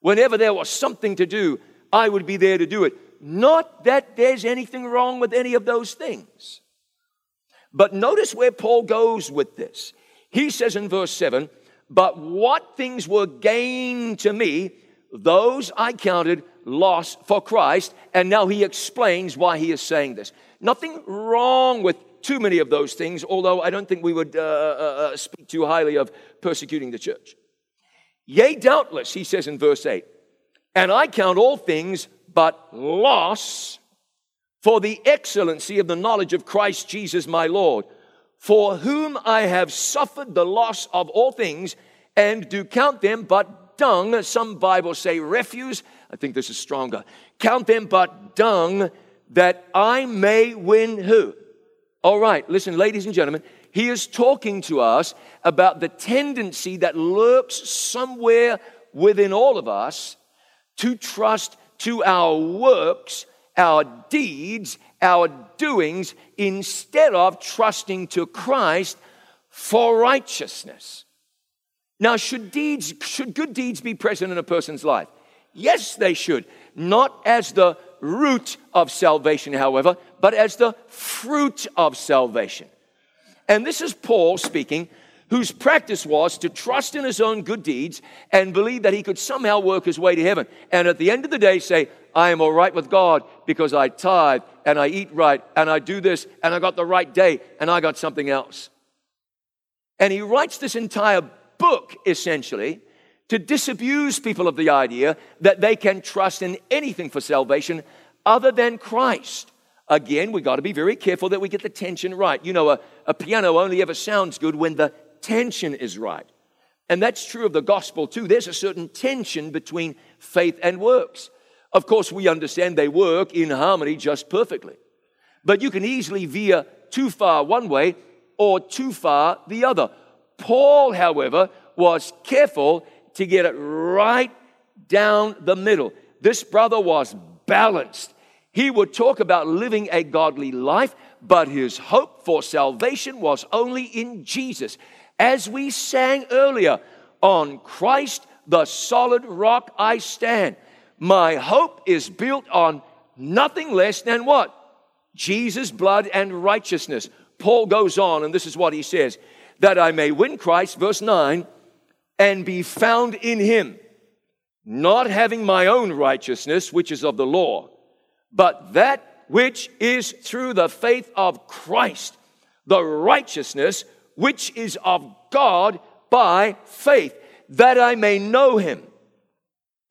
[0.00, 1.60] Whenever there was something to do,
[1.92, 2.94] I would be there to do it.
[3.20, 6.60] Not that there's anything wrong with any of those things.
[7.72, 9.92] But notice where Paul goes with this.
[10.28, 11.48] He says in verse 7
[11.88, 14.72] But what things were gain to me,
[15.12, 17.94] those I counted loss for Christ.
[18.12, 20.32] And now he explains why he is saying this.
[20.64, 24.40] Nothing wrong with too many of those things, although I don't think we would uh,
[24.40, 27.36] uh, uh speak too highly of persecuting the church.
[28.24, 30.06] Yea, doubtless, he says in verse 8,
[30.74, 33.78] and I count all things but loss
[34.62, 37.84] for the excellency of the knowledge of Christ Jesus my Lord,
[38.38, 41.76] for whom I have suffered the loss of all things,
[42.16, 44.22] and do count them but dung.
[44.22, 45.82] Some Bibles say refuse.
[46.10, 47.04] I think this is stronger.
[47.38, 48.90] Count them but dung
[49.30, 51.34] that I may win who?
[52.02, 56.96] All right, listen, ladies and gentlemen, he is talking to us about the tendency that
[56.96, 58.60] lurks somewhere
[58.92, 60.16] within all of us
[60.76, 68.96] to trust to our works, our deeds, our doings, instead of trusting to Christ
[69.48, 71.04] for righteousness.
[71.98, 75.08] Now, should deeds, should good deeds be present in a person's life?
[75.52, 76.44] Yes, they should.
[76.74, 82.68] Not as the root of salvation, however, but as the fruit of salvation.
[83.48, 84.88] And this is Paul speaking
[85.30, 89.18] whose practice was to trust in his own good deeds and believe that he could
[89.18, 90.46] somehow work his way to heaven.
[90.70, 93.72] And at the end of the day, say, I am all right with God because
[93.72, 97.12] I tithe and I eat right and I do this and I got the right
[97.12, 98.70] day and I got something else.
[99.98, 101.22] And he writes this entire
[101.58, 102.80] book essentially
[103.34, 107.82] to disabuse people of the idea that they can trust in anything for salvation
[108.24, 109.50] other than Christ.
[109.88, 112.44] Again, we've got to be very careful that we get the tension right.
[112.44, 116.24] You know, a, a piano only ever sounds good when the tension is right.
[116.88, 118.28] And that's true of the gospel too.
[118.28, 121.30] There's a certain tension between faith and works.
[121.72, 124.76] Of course, we understand they work in harmony just perfectly.
[125.44, 127.96] But you can easily veer too far one way
[128.38, 129.90] or too far the other.
[130.38, 134.30] Paul, however, was careful to get it right
[134.88, 135.92] down the middle.
[136.20, 137.14] This brother was
[137.46, 138.12] balanced.
[138.52, 143.82] He would talk about living a godly life, but his hope for salvation was only
[143.82, 144.78] in Jesus.
[145.18, 146.80] As we sang earlier,
[147.24, 150.56] on Christ, the solid rock, I stand.
[150.98, 152.82] My hope is built on
[153.16, 154.54] nothing less than what?
[155.14, 157.08] Jesus' blood and righteousness.
[157.38, 159.18] Paul goes on, and this is what he says
[159.60, 161.46] that I may win Christ, verse 9,
[162.18, 163.78] and be found in him,
[164.64, 167.70] not having my own righteousness, which is of the law,
[168.32, 172.16] but that which is through the faith of Christ,
[172.66, 177.14] the righteousness which is of God by faith,
[177.50, 178.82] that I may know him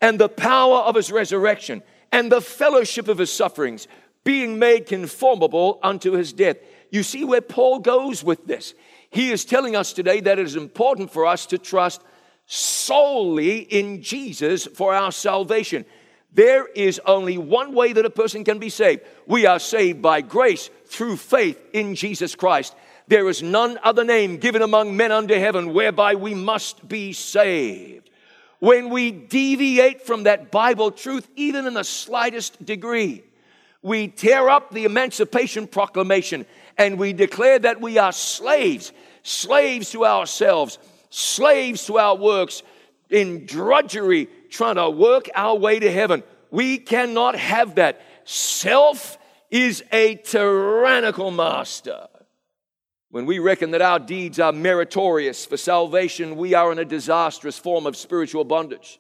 [0.02, 1.82] and the power of his resurrection
[2.12, 3.88] and the fellowship of his sufferings,
[4.24, 6.58] being made conformable unto his death.
[6.92, 8.74] You see where Paul goes with this.
[9.10, 12.02] He is telling us today that it is important for us to trust
[12.46, 15.86] solely in Jesus for our salvation.
[16.34, 19.02] There is only one way that a person can be saved.
[19.28, 22.76] We are saved by grace through faith in Jesus Christ.
[23.08, 28.10] There is none other name given among men under heaven whereby we must be saved.
[28.60, 33.24] When we deviate from that Bible truth, even in the slightest degree,
[33.82, 36.46] we tear up the Emancipation Proclamation
[36.78, 40.80] and we declare that we are slaves, slaves to ourselves,
[41.14, 42.64] slaves to our works,
[43.10, 46.24] in drudgery, trying to work our way to heaven.
[46.50, 48.02] We cannot have that.
[48.26, 49.18] Self
[49.52, 52.08] is a tyrannical master.
[53.12, 57.60] When we reckon that our deeds are meritorious for salvation, we are in a disastrous
[57.60, 59.00] form of spiritual bondage.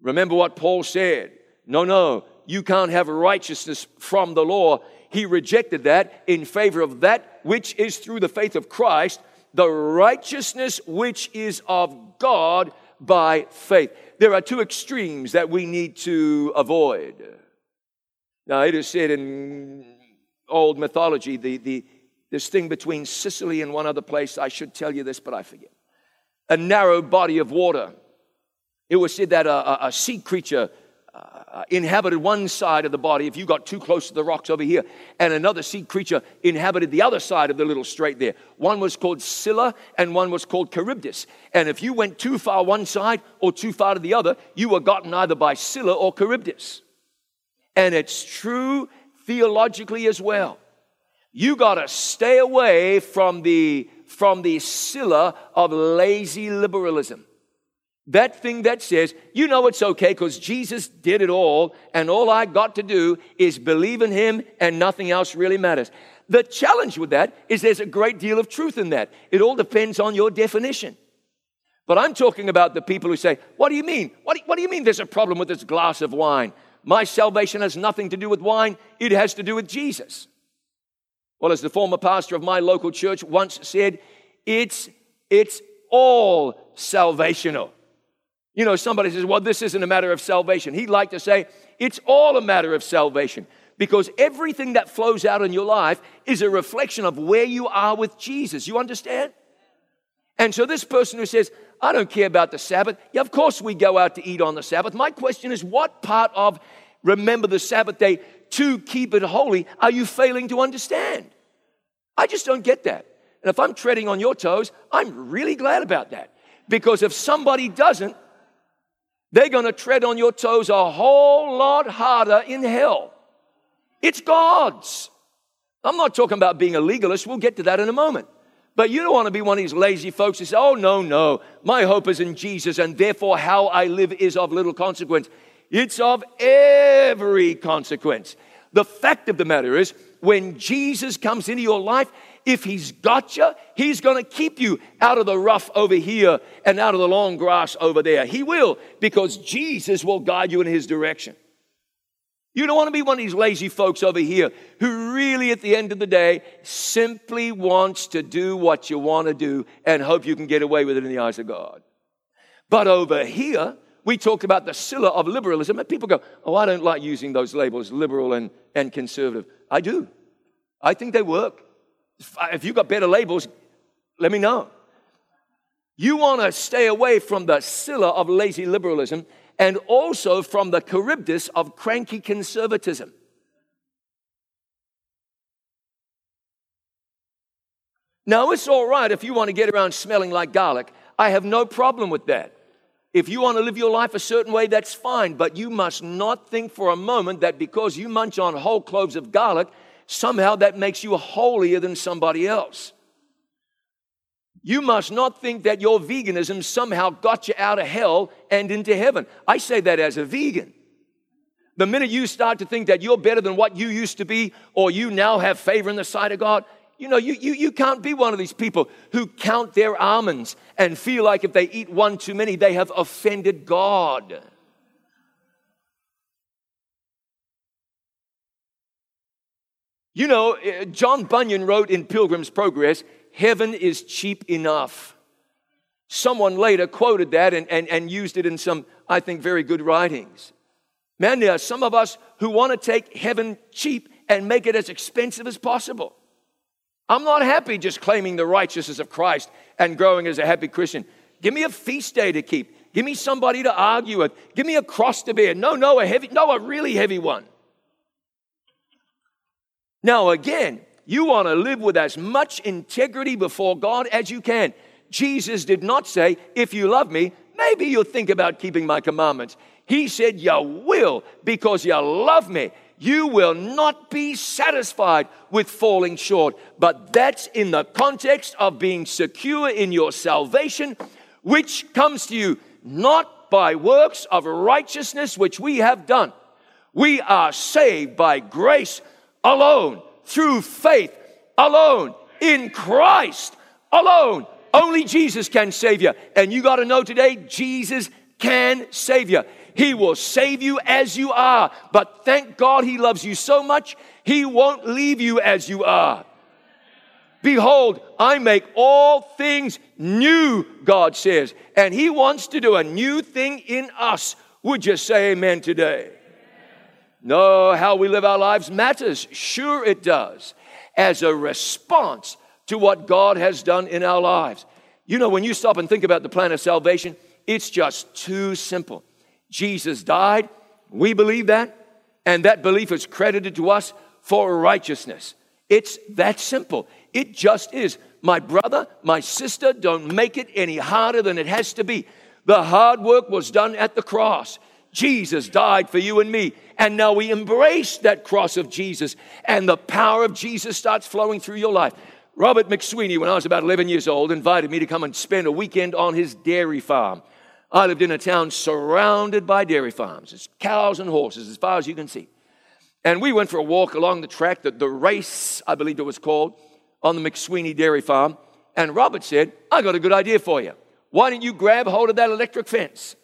[0.00, 1.32] Remember what Paul said.
[1.66, 4.78] No, no, you can't have righteousness from the law.
[5.08, 9.20] He rejected that in favor of that which is through the faith of Christ,
[9.56, 13.90] the righteousness which is of God by faith.
[14.18, 17.38] There are two extremes that we need to avoid.
[18.46, 19.84] Now, it is said in
[20.46, 21.84] old mythology, the, the,
[22.30, 25.42] this thing between Sicily and one other place, I should tell you this, but I
[25.42, 25.72] forget.
[26.50, 27.94] A narrow body of water.
[28.90, 30.70] It was said that a, a, a sea creature
[31.56, 34.50] uh, inhabited one side of the body if you got too close to the rocks
[34.50, 34.84] over here,
[35.18, 38.34] and another sea creature inhabited the other side of the little strait there.
[38.58, 41.26] One was called Scylla, and one was called Charybdis.
[41.54, 44.68] And if you went too far one side or too far to the other, you
[44.68, 46.82] were gotten either by Scylla or Charybdis.
[47.74, 48.90] And it's true
[49.24, 50.58] theologically as well.
[51.32, 57.24] You got to stay away from the from the Scylla of lazy liberalism.
[58.08, 62.30] That thing that says, you know it's okay because Jesus did it all, and all
[62.30, 65.90] I got to do is believe in Him, and nothing else really matters.
[66.28, 69.12] The challenge with that is there's a great deal of truth in that.
[69.30, 70.96] It all depends on your definition.
[71.86, 74.12] But I'm talking about the people who say, What do you mean?
[74.22, 76.52] What do, what do you mean there's a problem with this glass of wine?
[76.84, 80.28] My salvation has nothing to do with wine, it has to do with Jesus.
[81.40, 83.98] Well, as the former pastor of my local church once said,
[84.46, 84.88] it's,
[85.28, 87.70] it's all salvational.
[88.56, 90.72] You know, somebody says, well, this isn't a matter of salvation.
[90.72, 91.46] He'd like to say,
[91.78, 96.40] it's all a matter of salvation because everything that flows out in your life is
[96.40, 98.66] a reflection of where you are with Jesus.
[98.66, 99.32] You understand?
[100.38, 101.50] And so, this person who says,
[101.82, 104.54] I don't care about the Sabbath, yeah, of course we go out to eat on
[104.54, 104.94] the Sabbath.
[104.94, 106.58] My question is, what part of
[107.02, 111.30] remember the Sabbath day to keep it holy are you failing to understand?
[112.16, 113.06] I just don't get that.
[113.42, 116.32] And if I'm treading on your toes, I'm really glad about that.
[116.68, 118.16] Because if somebody doesn't,
[119.36, 123.12] they're going to tread on your toes a whole lot harder in hell.
[124.00, 125.10] It's God's.
[125.84, 127.26] I'm not talking about being a legalist.
[127.26, 128.28] We'll get to that in a moment.
[128.76, 131.02] But you don't want to be one of these lazy folks who say, oh, no,
[131.02, 135.28] no, my hope is in Jesus, and therefore how I live is of little consequence.
[135.70, 138.36] It's of every consequence.
[138.72, 142.10] The fact of the matter is, when Jesus comes into your life,
[142.46, 146.38] if he's got you, he's going to keep you out of the rough over here
[146.64, 148.24] and out of the long grass over there.
[148.24, 151.34] He will, because Jesus will guide you in his direction.
[152.54, 155.60] You don't want to be one of these lazy folks over here who really, at
[155.60, 160.00] the end of the day, simply wants to do what you want to do and
[160.00, 161.82] hope you can get away with it in the eyes of God.
[162.70, 166.64] But over here, we talked about the Scylla of liberalism, and people go, Oh, I
[166.64, 169.44] don't like using those labels, liberal and, and conservative.
[169.70, 170.08] I do.
[170.80, 171.65] I think they work.
[172.52, 173.48] If you've got better labels,
[174.18, 174.68] let me know.
[175.96, 179.26] You want to stay away from the Scylla of lazy liberalism
[179.58, 183.12] and also from the Charybdis of cranky conservatism.
[188.26, 190.92] Now, it's all right if you want to get around smelling like garlic.
[191.18, 192.52] I have no problem with that.
[193.14, 195.34] If you want to live your life a certain way, that's fine.
[195.34, 199.16] But you must not think for a moment that because you munch on whole cloves
[199.16, 199.68] of garlic,
[200.06, 202.92] somehow that makes you holier than somebody else.
[204.62, 208.96] You must not think that your veganism somehow got you out of hell and into
[208.96, 209.26] heaven.
[209.46, 210.72] I say that as a vegan.
[211.76, 214.52] The minute you start to think that you're better than what you used to be,
[214.74, 216.64] or you now have favor in the sight of God,
[216.98, 220.56] you know, you, you, you can't be one of these people who count their almonds
[220.78, 224.42] and feel like if they eat one too many, they have offended God.
[230.16, 235.14] You know, eh, John Bunyan wrote in Pilgrim's Progress, Heaven is cheap enough.
[236.08, 239.82] Someone later quoted that and, and, and used it in some, I think, very good
[239.82, 240.54] writings.
[241.18, 244.74] Man, there are some of us who want to take heaven cheap and make it
[244.74, 246.16] as expensive as possible.
[247.10, 251.04] I'm not happy just claiming the righteousness of Christ and growing as a happy Christian.
[251.42, 252.74] Give me a feast day to keep.
[252.94, 254.32] Give me somebody to argue with.
[254.54, 255.54] Give me a cross to bear.
[255.54, 257.44] No, no, a heavy, no, a really heavy one.
[260.06, 264.72] Now, again, you want to live with as much integrity before God as you can.
[265.10, 269.56] Jesus did not say, If you love me, maybe you'll think about keeping my commandments.
[269.84, 272.70] He said, You will because you love me.
[273.00, 276.56] You will not be satisfied with falling short.
[276.78, 280.96] But that's in the context of being secure in your salvation,
[281.42, 286.32] which comes to you not by works of righteousness which we have done.
[286.94, 289.00] We are saved by grace
[289.46, 291.12] alone, through faith
[291.56, 293.56] alone, in Christ
[293.92, 294.46] alone.
[294.74, 296.12] Only Jesus can save you.
[296.34, 299.42] And you got to know today, Jesus can save you.
[299.74, 301.70] He will save you as you are.
[301.92, 306.26] But thank God He loves you so much, He won't leave you as you are.
[307.42, 311.54] Behold, I make all things new, God says.
[311.76, 314.34] And He wants to do a new thing in us.
[314.62, 316.10] Would you say amen today?
[317.26, 319.26] No, how we live our lives matters.
[319.32, 320.54] Sure, it does.
[320.96, 324.64] As a response to what God has done in our lives.
[325.06, 328.54] You know, when you stop and think about the plan of salvation, it's just too
[328.54, 329.02] simple.
[329.50, 330.48] Jesus died.
[330.88, 331.76] We believe that.
[332.24, 335.34] And that belief is credited to us for righteousness.
[335.68, 336.86] It's that simple.
[337.12, 337.98] It just is.
[338.22, 342.06] My brother, my sister, don't make it any harder than it has to be.
[342.44, 344.60] The hard work was done at the cross.
[344.96, 346.54] Jesus died for you and me.
[346.78, 351.38] And now we embrace that cross of Jesus, and the power of Jesus starts flowing
[351.38, 351.92] through your life.
[352.34, 355.46] Robert McSweeney, when I was about 11 years old, invited me to come and spend
[355.46, 357.22] a weekend on his dairy farm.
[357.70, 360.32] I lived in a town surrounded by dairy farms.
[360.32, 362.28] It's cows and horses as far as you can see.
[363.04, 366.04] And we went for a walk along the track, the, the race, I believe it
[366.04, 366.58] was called,
[367.02, 368.38] on the McSweeney dairy farm.
[368.74, 370.72] And Robert said, I got a good idea for you.
[371.10, 373.14] Why don't you grab hold of that electric fence?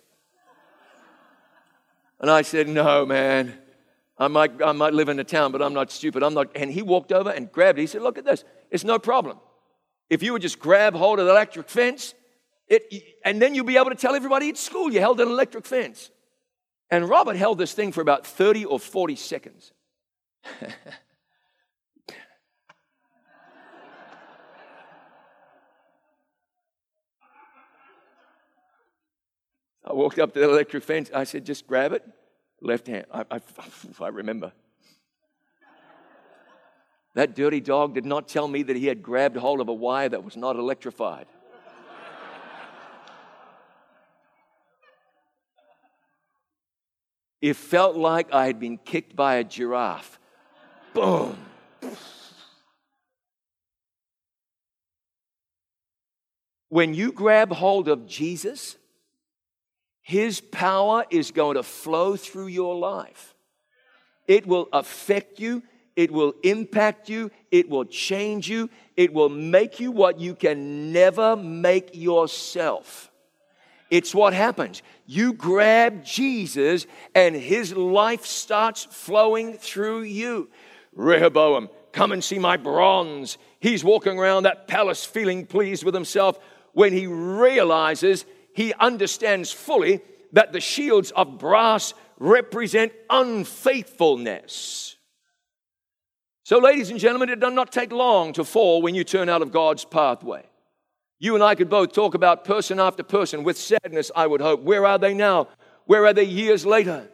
[2.23, 3.59] And I said, No, man.
[4.19, 6.23] I might, I might live in a town, but I'm not stupid.
[6.23, 6.51] I'm not.
[6.55, 7.83] And he walked over and grabbed it.
[7.83, 8.45] He said, Look at this.
[8.71, 9.39] It's no problem.
[10.09, 12.15] If you would just grab hold of the electric fence,
[12.69, 12.85] it,
[13.25, 16.11] and then you'll be able to tell everybody at school you held an electric fence.
[16.91, 19.73] And Robert held this thing for about 30 or 40 seconds.
[29.85, 31.11] I walked up to the electric fence.
[31.13, 32.05] I said, just grab it.
[32.61, 33.07] Left hand.
[33.13, 33.41] I, I,
[34.01, 34.53] I remember.
[37.15, 40.09] That dirty dog did not tell me that he had grabbed hold of a wire
[40.09, 41.27] that was not electrified.
[47.43, 50.21] It felt like I had been kicked by a giraffe.
[50.95, 51.37] Boom.
[56.69, 58.77] When you grab hold of Jesus,
[60.03, 63.35] His power is going to flow through your life.
[64.27, 65.63] It will affect you,
[65.97, 70.93] it will impact you, it will change you, it will make you what you can
[70.93, 73.11] never make yourself.
[73.91, 74.83] It's what happens.
[75.07, 80.49] You grab Jesus and his life starts flowing through you.
[80.95, 83.37] Rehoboam, come and see my bronze.
[83.61, 86.39] He's walking around that palace feeling pleased with himself
[86.73, 88.25] when he realizes
[88.55, 90.01] he understands fully
[90.33, 94.97] that the shields of brass represent unfaithfulness.
[96.45, 99.43] So, ladies and gentlemen, it does not take long to fall when you turn out
[99.43, 100.45] of God's pathway.
[101.19, 104.63] You and I could both talk about person after person with sadness, I would hope.
[104.63, 105.49] Where are they now?
[105.87, 107.09] Where are they years later?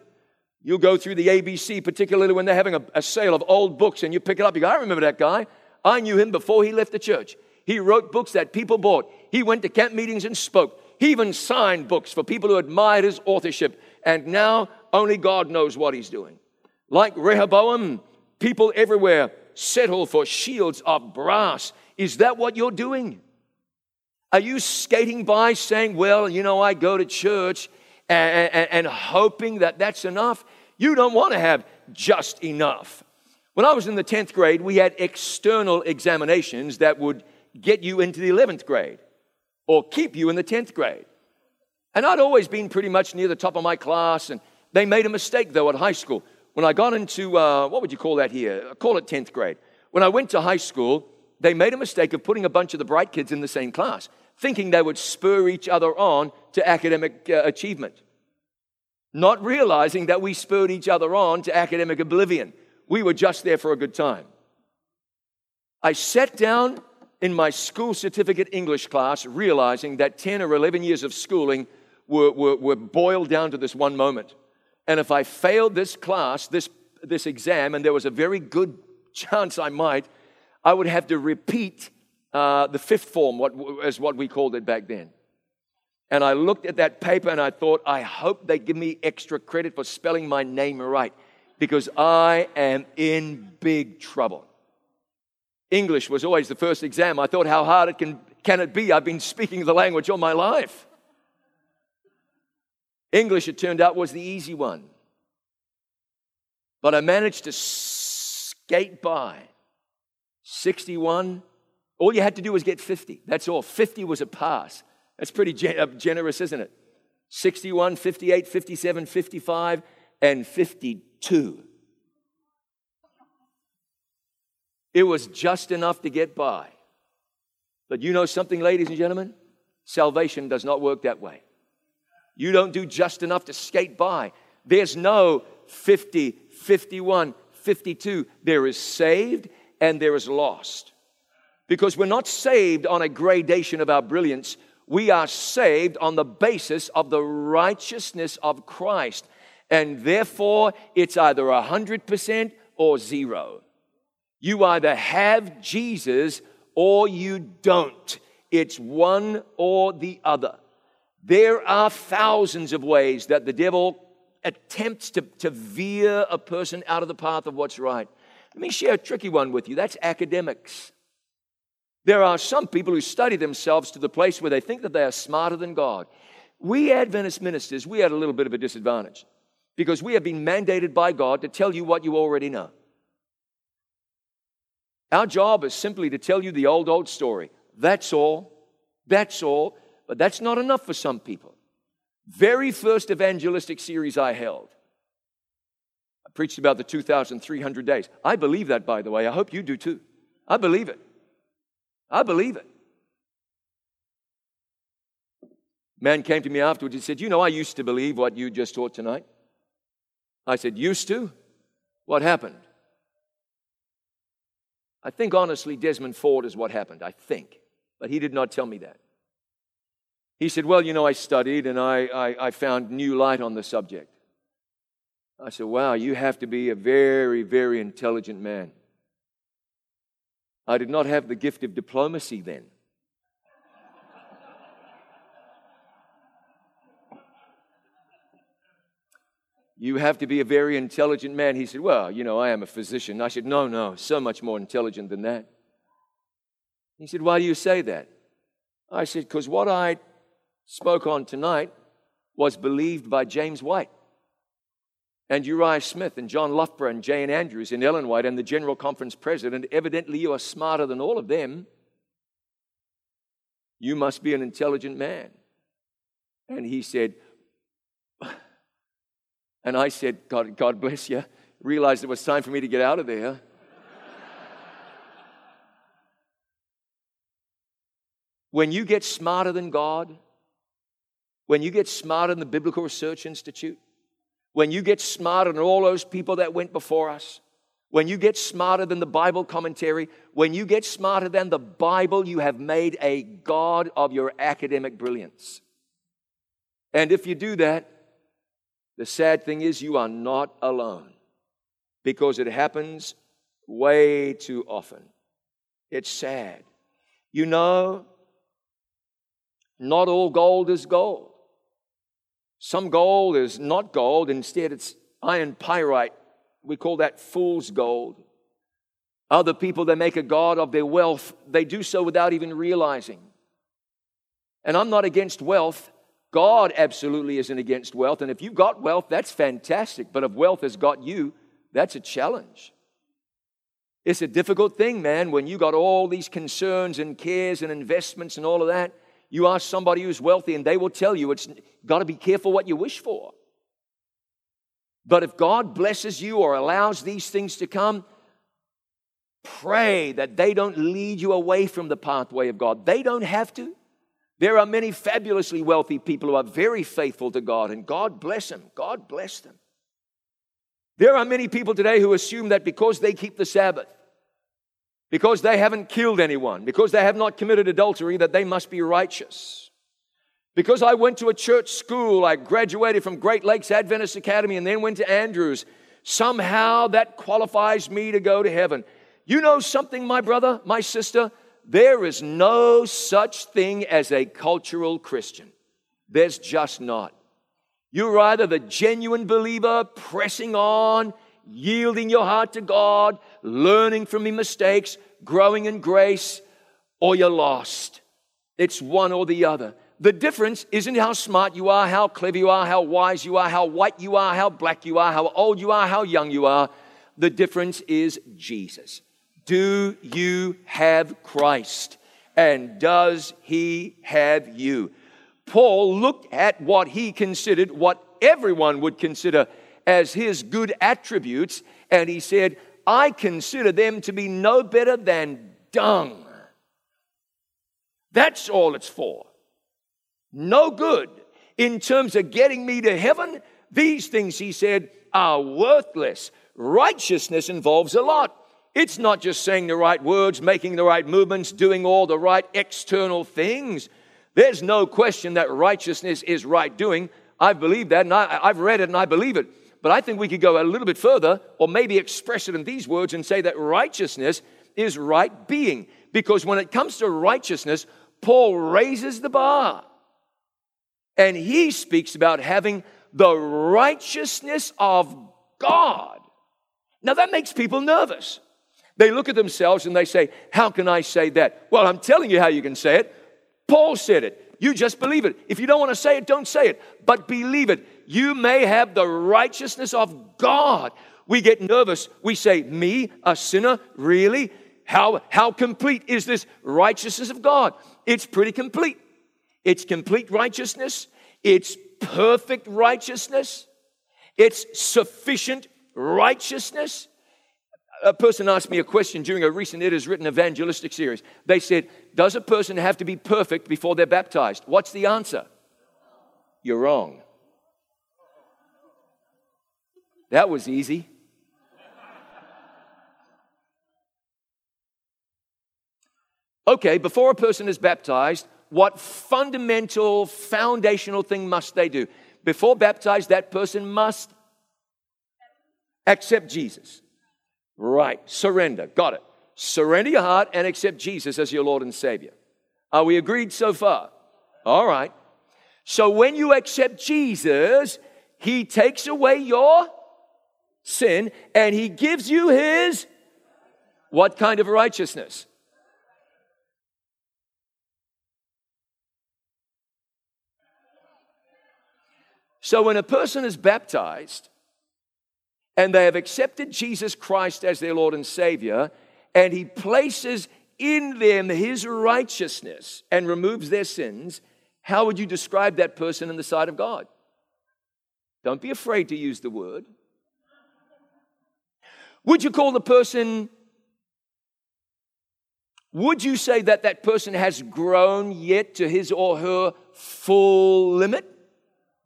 [0.62, 4.02] You'll go through the ABC, particularly when they're having a, a, sale of old books,
[4.02, 4.54] and you pick it up.
[4.54, 5.46] You go, I remember that guy.
[5.84, 7.36] I knew him before he left the church.
[7.64, 9.10] He wrote books that people bought.
[9.30, 10.80] He went to camp meetings and spoke.
[10.98, 13.80] He even signed books for people who admired his authorship.
[14.04, 16.38] And now only God knows what he's doing.
[16.90, 18.00] Like Rehoboam,
[18.38, 21.72] people everywhere settle for shields of brass.
[21.96, 23.20] Is that what you're doing?
[24.32, 27.68] Are you skating by saying, well, you know, I go to church
[28.08, 30.44] and, and, and hoping that that's enough?
[30.76, 33.02] You don't want to have just enough.
[33.54, 37.24] When I was in the 10th grade, we had external examinations that would
[37.60, 38.98] get you into the 11th grade
[39.68, 41.04] or keep you in the 10th grade.
[41.94, 44.40] And I'd always been pretty much near the top of my class, and
[44.72, 46.24] they made a mistake though at high school.
[46.54, 48.74] When I got into, uh, what would you call that here?
[48.80, 49.58] call it 10th grade.
[49.92, 51.06] When I went to high school,
[51.40, 53.70] they made a mistake of putting a bunch of the bright kids in the same
[53.70, 54.08] class,
[54.38, 58.02] thinking they would spur each other on to academic uh, achievement.
[59.12, 62.52] Not realizing that we spurred each other on to academic oblivion.
[62.88, 64.24] We were just there for a good time.
[65.82, 66.80] I sat down
[67.20, 71.66] in my school certificate English class, realizing that 10 or 11 years of schooling
[72.06, 74.34] were, were, were boiled down to this one moment.
[74.86, 76.68] And if I failed this class, this,
[77.02, 78.78] this exam, and there was a very good
[79.12, 80.06] chance I might,
[80.64, 81.90] I would have to repeat
[82.32, 83.52] uh, the fifth form, what,
[83.84, 85.10] as what we called it back then.
[86.10, 89.38] And I looked at that paper and I thought, I hope they give me extra
[89.38, 91.12] credit for spelling my name right
[91.58, 94.47] because I am in big trouble.
[95.70, 97.18] English was always the first exam.
[97.18, 98.92] I thought, how hard it can, can it be?
[98.92, 100.86] I've been speaking the language all my life.
[103.12, 104.84] English, it turned out, was the easy one.
[106.80, 109.36] But I managed to skate by
[110.42, 111.42] 61.
[111.98, 113.22] All you had to do was get 50.
[113.26, 113.62] That's all.
[113.62, 114.82] 50 was a pass.
[115.18, 116.70] That's pretty uh, generous, isn't it?
[117.30, 119.82] 61, 58, 57, 55,
[120.22, 121.64] and 52.
[124.94, 126.68] It was just enough to get by.
[127.88, 129.34] But you know something, ladies and gentlemen?
[129.84, 131.42] Salvation does not work that way.
[132.36, 134.32] You don't do just enough to skate by.
[134.64, 138.26] There's no 50, 51, 52.
[138.42, 139.48] There is saved
[139.80, 140.92] and there is lost.
[141.66, 146.24] Because we're not saved on a gradation of our brilliance, we are saved on the
[146.24, 149.28] basis of the righteousness of Christ.
[149.70, 153.62] And therefore, it's either 100% or zero.
[154.40, 156.42] You either have Jesus
[156.74, 158.18] or you don't.
[158.50, 160.58] It's one or the other.
[161.24, 164.04] There are thousands of ways that the devil
[164.44, 168.08] attempts to, to veer a person out of the path of what's right.
[168.54, 169.74] Let me share a tricky one with you.
[169.74, 170.92] That's academics.
[172.04, 175.04] There are some people who study themselves to the place where they think that they
[175.04, 176.06] are smarter than God.
[176.58, 179.26] We Adventist ministers, we had a little bit of a disadvantage
[179.76, 182.70] because we have been mandated by God to tell you what you already know.
[185.10, 187.50] Our job is simply to tell you the old, old story.
[187.76, 188.52] That's all.
[189.06, 189.76] That's all.
[190.06, 191.54] But that's not enough for some people.
[192.26, 194.68] Very first evangelistic series I held,
[196.26, 198.08] I preached about the 2,300 days.
[198.22, 199.26] I believe that, by the way.
[199.26, 200.00] I hope you do too.
[200.46, 201.00] I believe it.
[202.10, 202.66] I believe it.
[206.00, 206.94] Man came to me afterwards.
[206.94, 209.24] He said, You know, I used to believe what you just taught tonight.
[210.46, 211.32] I said, Used to?
[212.04, 212.56] What happened?
[215.08, 217.02] I think honestly, Desmond Ford is what happened.
[217.02, 217.60] I think.
[217.98, 218.98] But he did not tell me that.
[220.38, 223.54] He said, Well, you know, I studied and I, I, I found new light on
[223.54, 224.10] the subject.
[225.42, 228.70] I said, Wow, you have to be a very, very intelligent man.
[230.66, 232.64] I did not have the gift of diplomacy then.
[239.80, 241.54] You have to be a very intelligent man.
[241.54, 243.20] He said, Well, you know, I am a physician.
[243.20, 245.48] I said, No, no, so much more intelligent than that.
[246.98, 248.08] He said, Why do you say that?
[248.90, 249.98] I said, Because what I
[250.66, 251.72] spoke on tonight
[252.36, 253.90] was believed by James White
[255.30, 257.30] and Uriah Smith and John Loughborough and J.N.
[257.30, 259.66] Andrews and Ellen White and the General Conference President.
[259.70, 261.66] Evidently, you are smarter than all of them.
[263.78, 265.28] You must be an intelligent man.
[266.48, 267.14] And he said,
[269.64, 271.24] and I said, God, God bless you.
[271.62, 273.40] Realized it was time for me to get out of there.
[278.50, 280.16] when you get smarter than God,
[281.46, 283.78] when you get smarter than the Biblical Research Institute,
[284.52, 287.40] when you get smarter than all those people that went before us,
[287.90, 292.28] when you get smarter than the Bible commentary, when you get smarter than the Bible,
[292.28, 295.62] you have made a God of your academic brilliance.
[296.92, 297.97] And if you do that,
[298.98, 301.14] the sad thing is, you are not alone
[302.02, 303.14] because it happens
[303.68, 305.02] way too often.
[305.90, 306.64] It's sad.
[307.32, 308.06] You know,
[309.78, 311.30] not all gold is gold.
[312.58, 316.12] Some gold is not gold, instead, it's iron pyrite.
[316.64, 318.20] We call that fool's gold.
[319.30, 323.20] Other people, they make a god of their wealth, they do so without even realizing.
[324.64, 325.88] And I'm not against wealth.
[326.38, 328.22] God absolutely isn't against wealth.
[328.22, 330.12] And if you've got wealth, that's fantastic.
[330.12, 331.34] But if wealth has got you,
[331.72, 332.72] that's a challenge.
[334.04, 338.36] It's a difficult thing, man, when you got all these concerns and cares and investments
[338.36, 338.94] and all of that.
[339.30, 341.48] You ask somebody who's wealthy, and they will tell you it's
[341.84, 343.32] got to be careful what you wish for.
[345.04, 348.04] But if God blesses you or allows these things to come,
[349.42, 352.86] pray that they don't lead you away from the pathway of God.
[352.86, 353.74] They don't have to.
[354.38, 358.48] There are many fabulously wealthy people who are very faithful to God, and God bless
[358.48, 358.62] them.
[358.74, 359.54] God bless them.
[360.96, 363.86] There are many people today who assume that because they keep the Sabbath,
[365.10, 368.82] because they haven't killed anyone, because they have not committed adultery, that they must be
[368.82, 369.70] righteous.
[370.54, 374.66] Because I went to a church school, I graduated from Great Lakes Adventist Academy and
[374.66, 375.64] then went to Andrews,
[376.02, 378.84] somehow that qualifies me to go to heaven.
[379.24, 381.30] You know something, my brother, my sister?
[381.70, 385.52] There is no such thing as a cultural Christian.
[386.08, 387.14] There's just not.
[387.92, 391.12] You're either the genuine believer pressing on,
[391.46, 396.40] yielding your heart to God, learning from your mistakes, growing in grace,
[397.00, 398.00] or you're lost.
[398.56, 399.74] It's one or the other.
[400.00, 403.50] The difference isn't how smart you are, how clever you are, how wise you are,
[403.50, 406.46] how white you are, how black you are, how old you are, how young you
[406.46, 406.70] are.
[407.18, 409.02] The difference is Jesus.
[409.48, 411.96] Do you have Christ?
[412.36, 414.92] And does he have you?
[415.46, 419.46] Paul looked at what he considered, what everyone would consider
[419.86, 425.52] as his good attributes, and he said, I consider them to be no better than
[425.72, 426.26] dung.
[428.12, 429.24] That's all it's for.
[430.30, 431.08] No good.
[431.56, 433.40] In terms of getting me to heaven,
[433.72, 436.32] these things, he said, are worthless.
[436.54, 438.37] Righteousness involves a lot.
[438.78, 442.46] It's not just saying the right words, making the right movements, doing all the right
[442.54, 443.88] external things.
[444.36, 447.10] There's no question that righteousness is right doing.
[447.40, 449.48] I believe that, and I, have read it and I believe it.
[449.82, 452.62] But I think we could go a little bit further, or maybe express it in
[452.62, 454.42] these words and say that righteousness
[454.76, 455.88] is right being.
[456.12, 457.84] Because when it comes to righteousness,
[458.20, 459.84] Paul raises the bar.
[461.16, 465.16] And he speaks about having the righteousness of
[465.58, 466.20] God.
[467.02, 468.38] Now that makes people nervous.
[468.98, 471.68] They look at themselves and they say, How can I say that?
[471.70, 473.14] Well, I'm telling you how you can say it.
[473.66, 474.56] Paul said it.
[474.60, 475.36] You just believe it.
[475.48, 477.86] If you don't want to say it, don't say it, but believe it.
[478.06, 480.92] You may have the righteousness of God.
[481.28, 482.08] We get nervous.
[482.22, 483.78] We say, Me, a sinner?
[483.96, 484.52] Really?
[484.84, 487.74] How, how complete is this righteousness of God?
[488.06, 488.98] It's pretty complete.
[489.64, 491.08] It's complete righteousness,
[491.44, 493.66] it's perfect righteousness,
[494.36, 497.08] it's sufficient righteousness
[498.02, 501.22] a person asked me a question during a recent It Is Written evangelistic series.
[501.46, 504.64] They said, Does a person have to be perfect before they're baptized?
[504.66, 505.46] What's the answer?
[506.62, 507.22] You're wrong.
[510.30, 511.08] That was easy.
[516.66, 522.06] Okay, before a person is baptized, what fundamental, foundational thing must they do?
[522.44, 524.30] Before baptized, that person must
[526.06, 527.00] accept Jesus.
[527.78, 528.20] Right.
[528.26, 528.88] Surrender.
[528.88, 529.22] Got it.
[529.54, 532.32] Surrender your heart and accept Jesus as your Lord and Savior.
[532.92, 534.10] Are we agreed so far?
[534.66, 535.12] All right.
[535.84, 537.98] So when you accept Jesus,
[538.38, 539.86] He takes away your
[540.82, 543.06] sin and He gives you His
[544.10, 545.46] what kind of righteousness?
[552.60, 554.48] So when a person is baptized,
[555.78, 558.90] and they have accepted Jesus Christ as their Lord and Savior,
[559.32, 564.40] and He places in them His righteousness and removes their sins,
[564.82, 567.06] how would you describe that person in the sight of God?
[568.42, 569.84] Don't be afraid to use the word.
[572.24, 573.48] Would you call the person,
[575.92, 581.24] would you say that that person has grown yet to his or her full limit?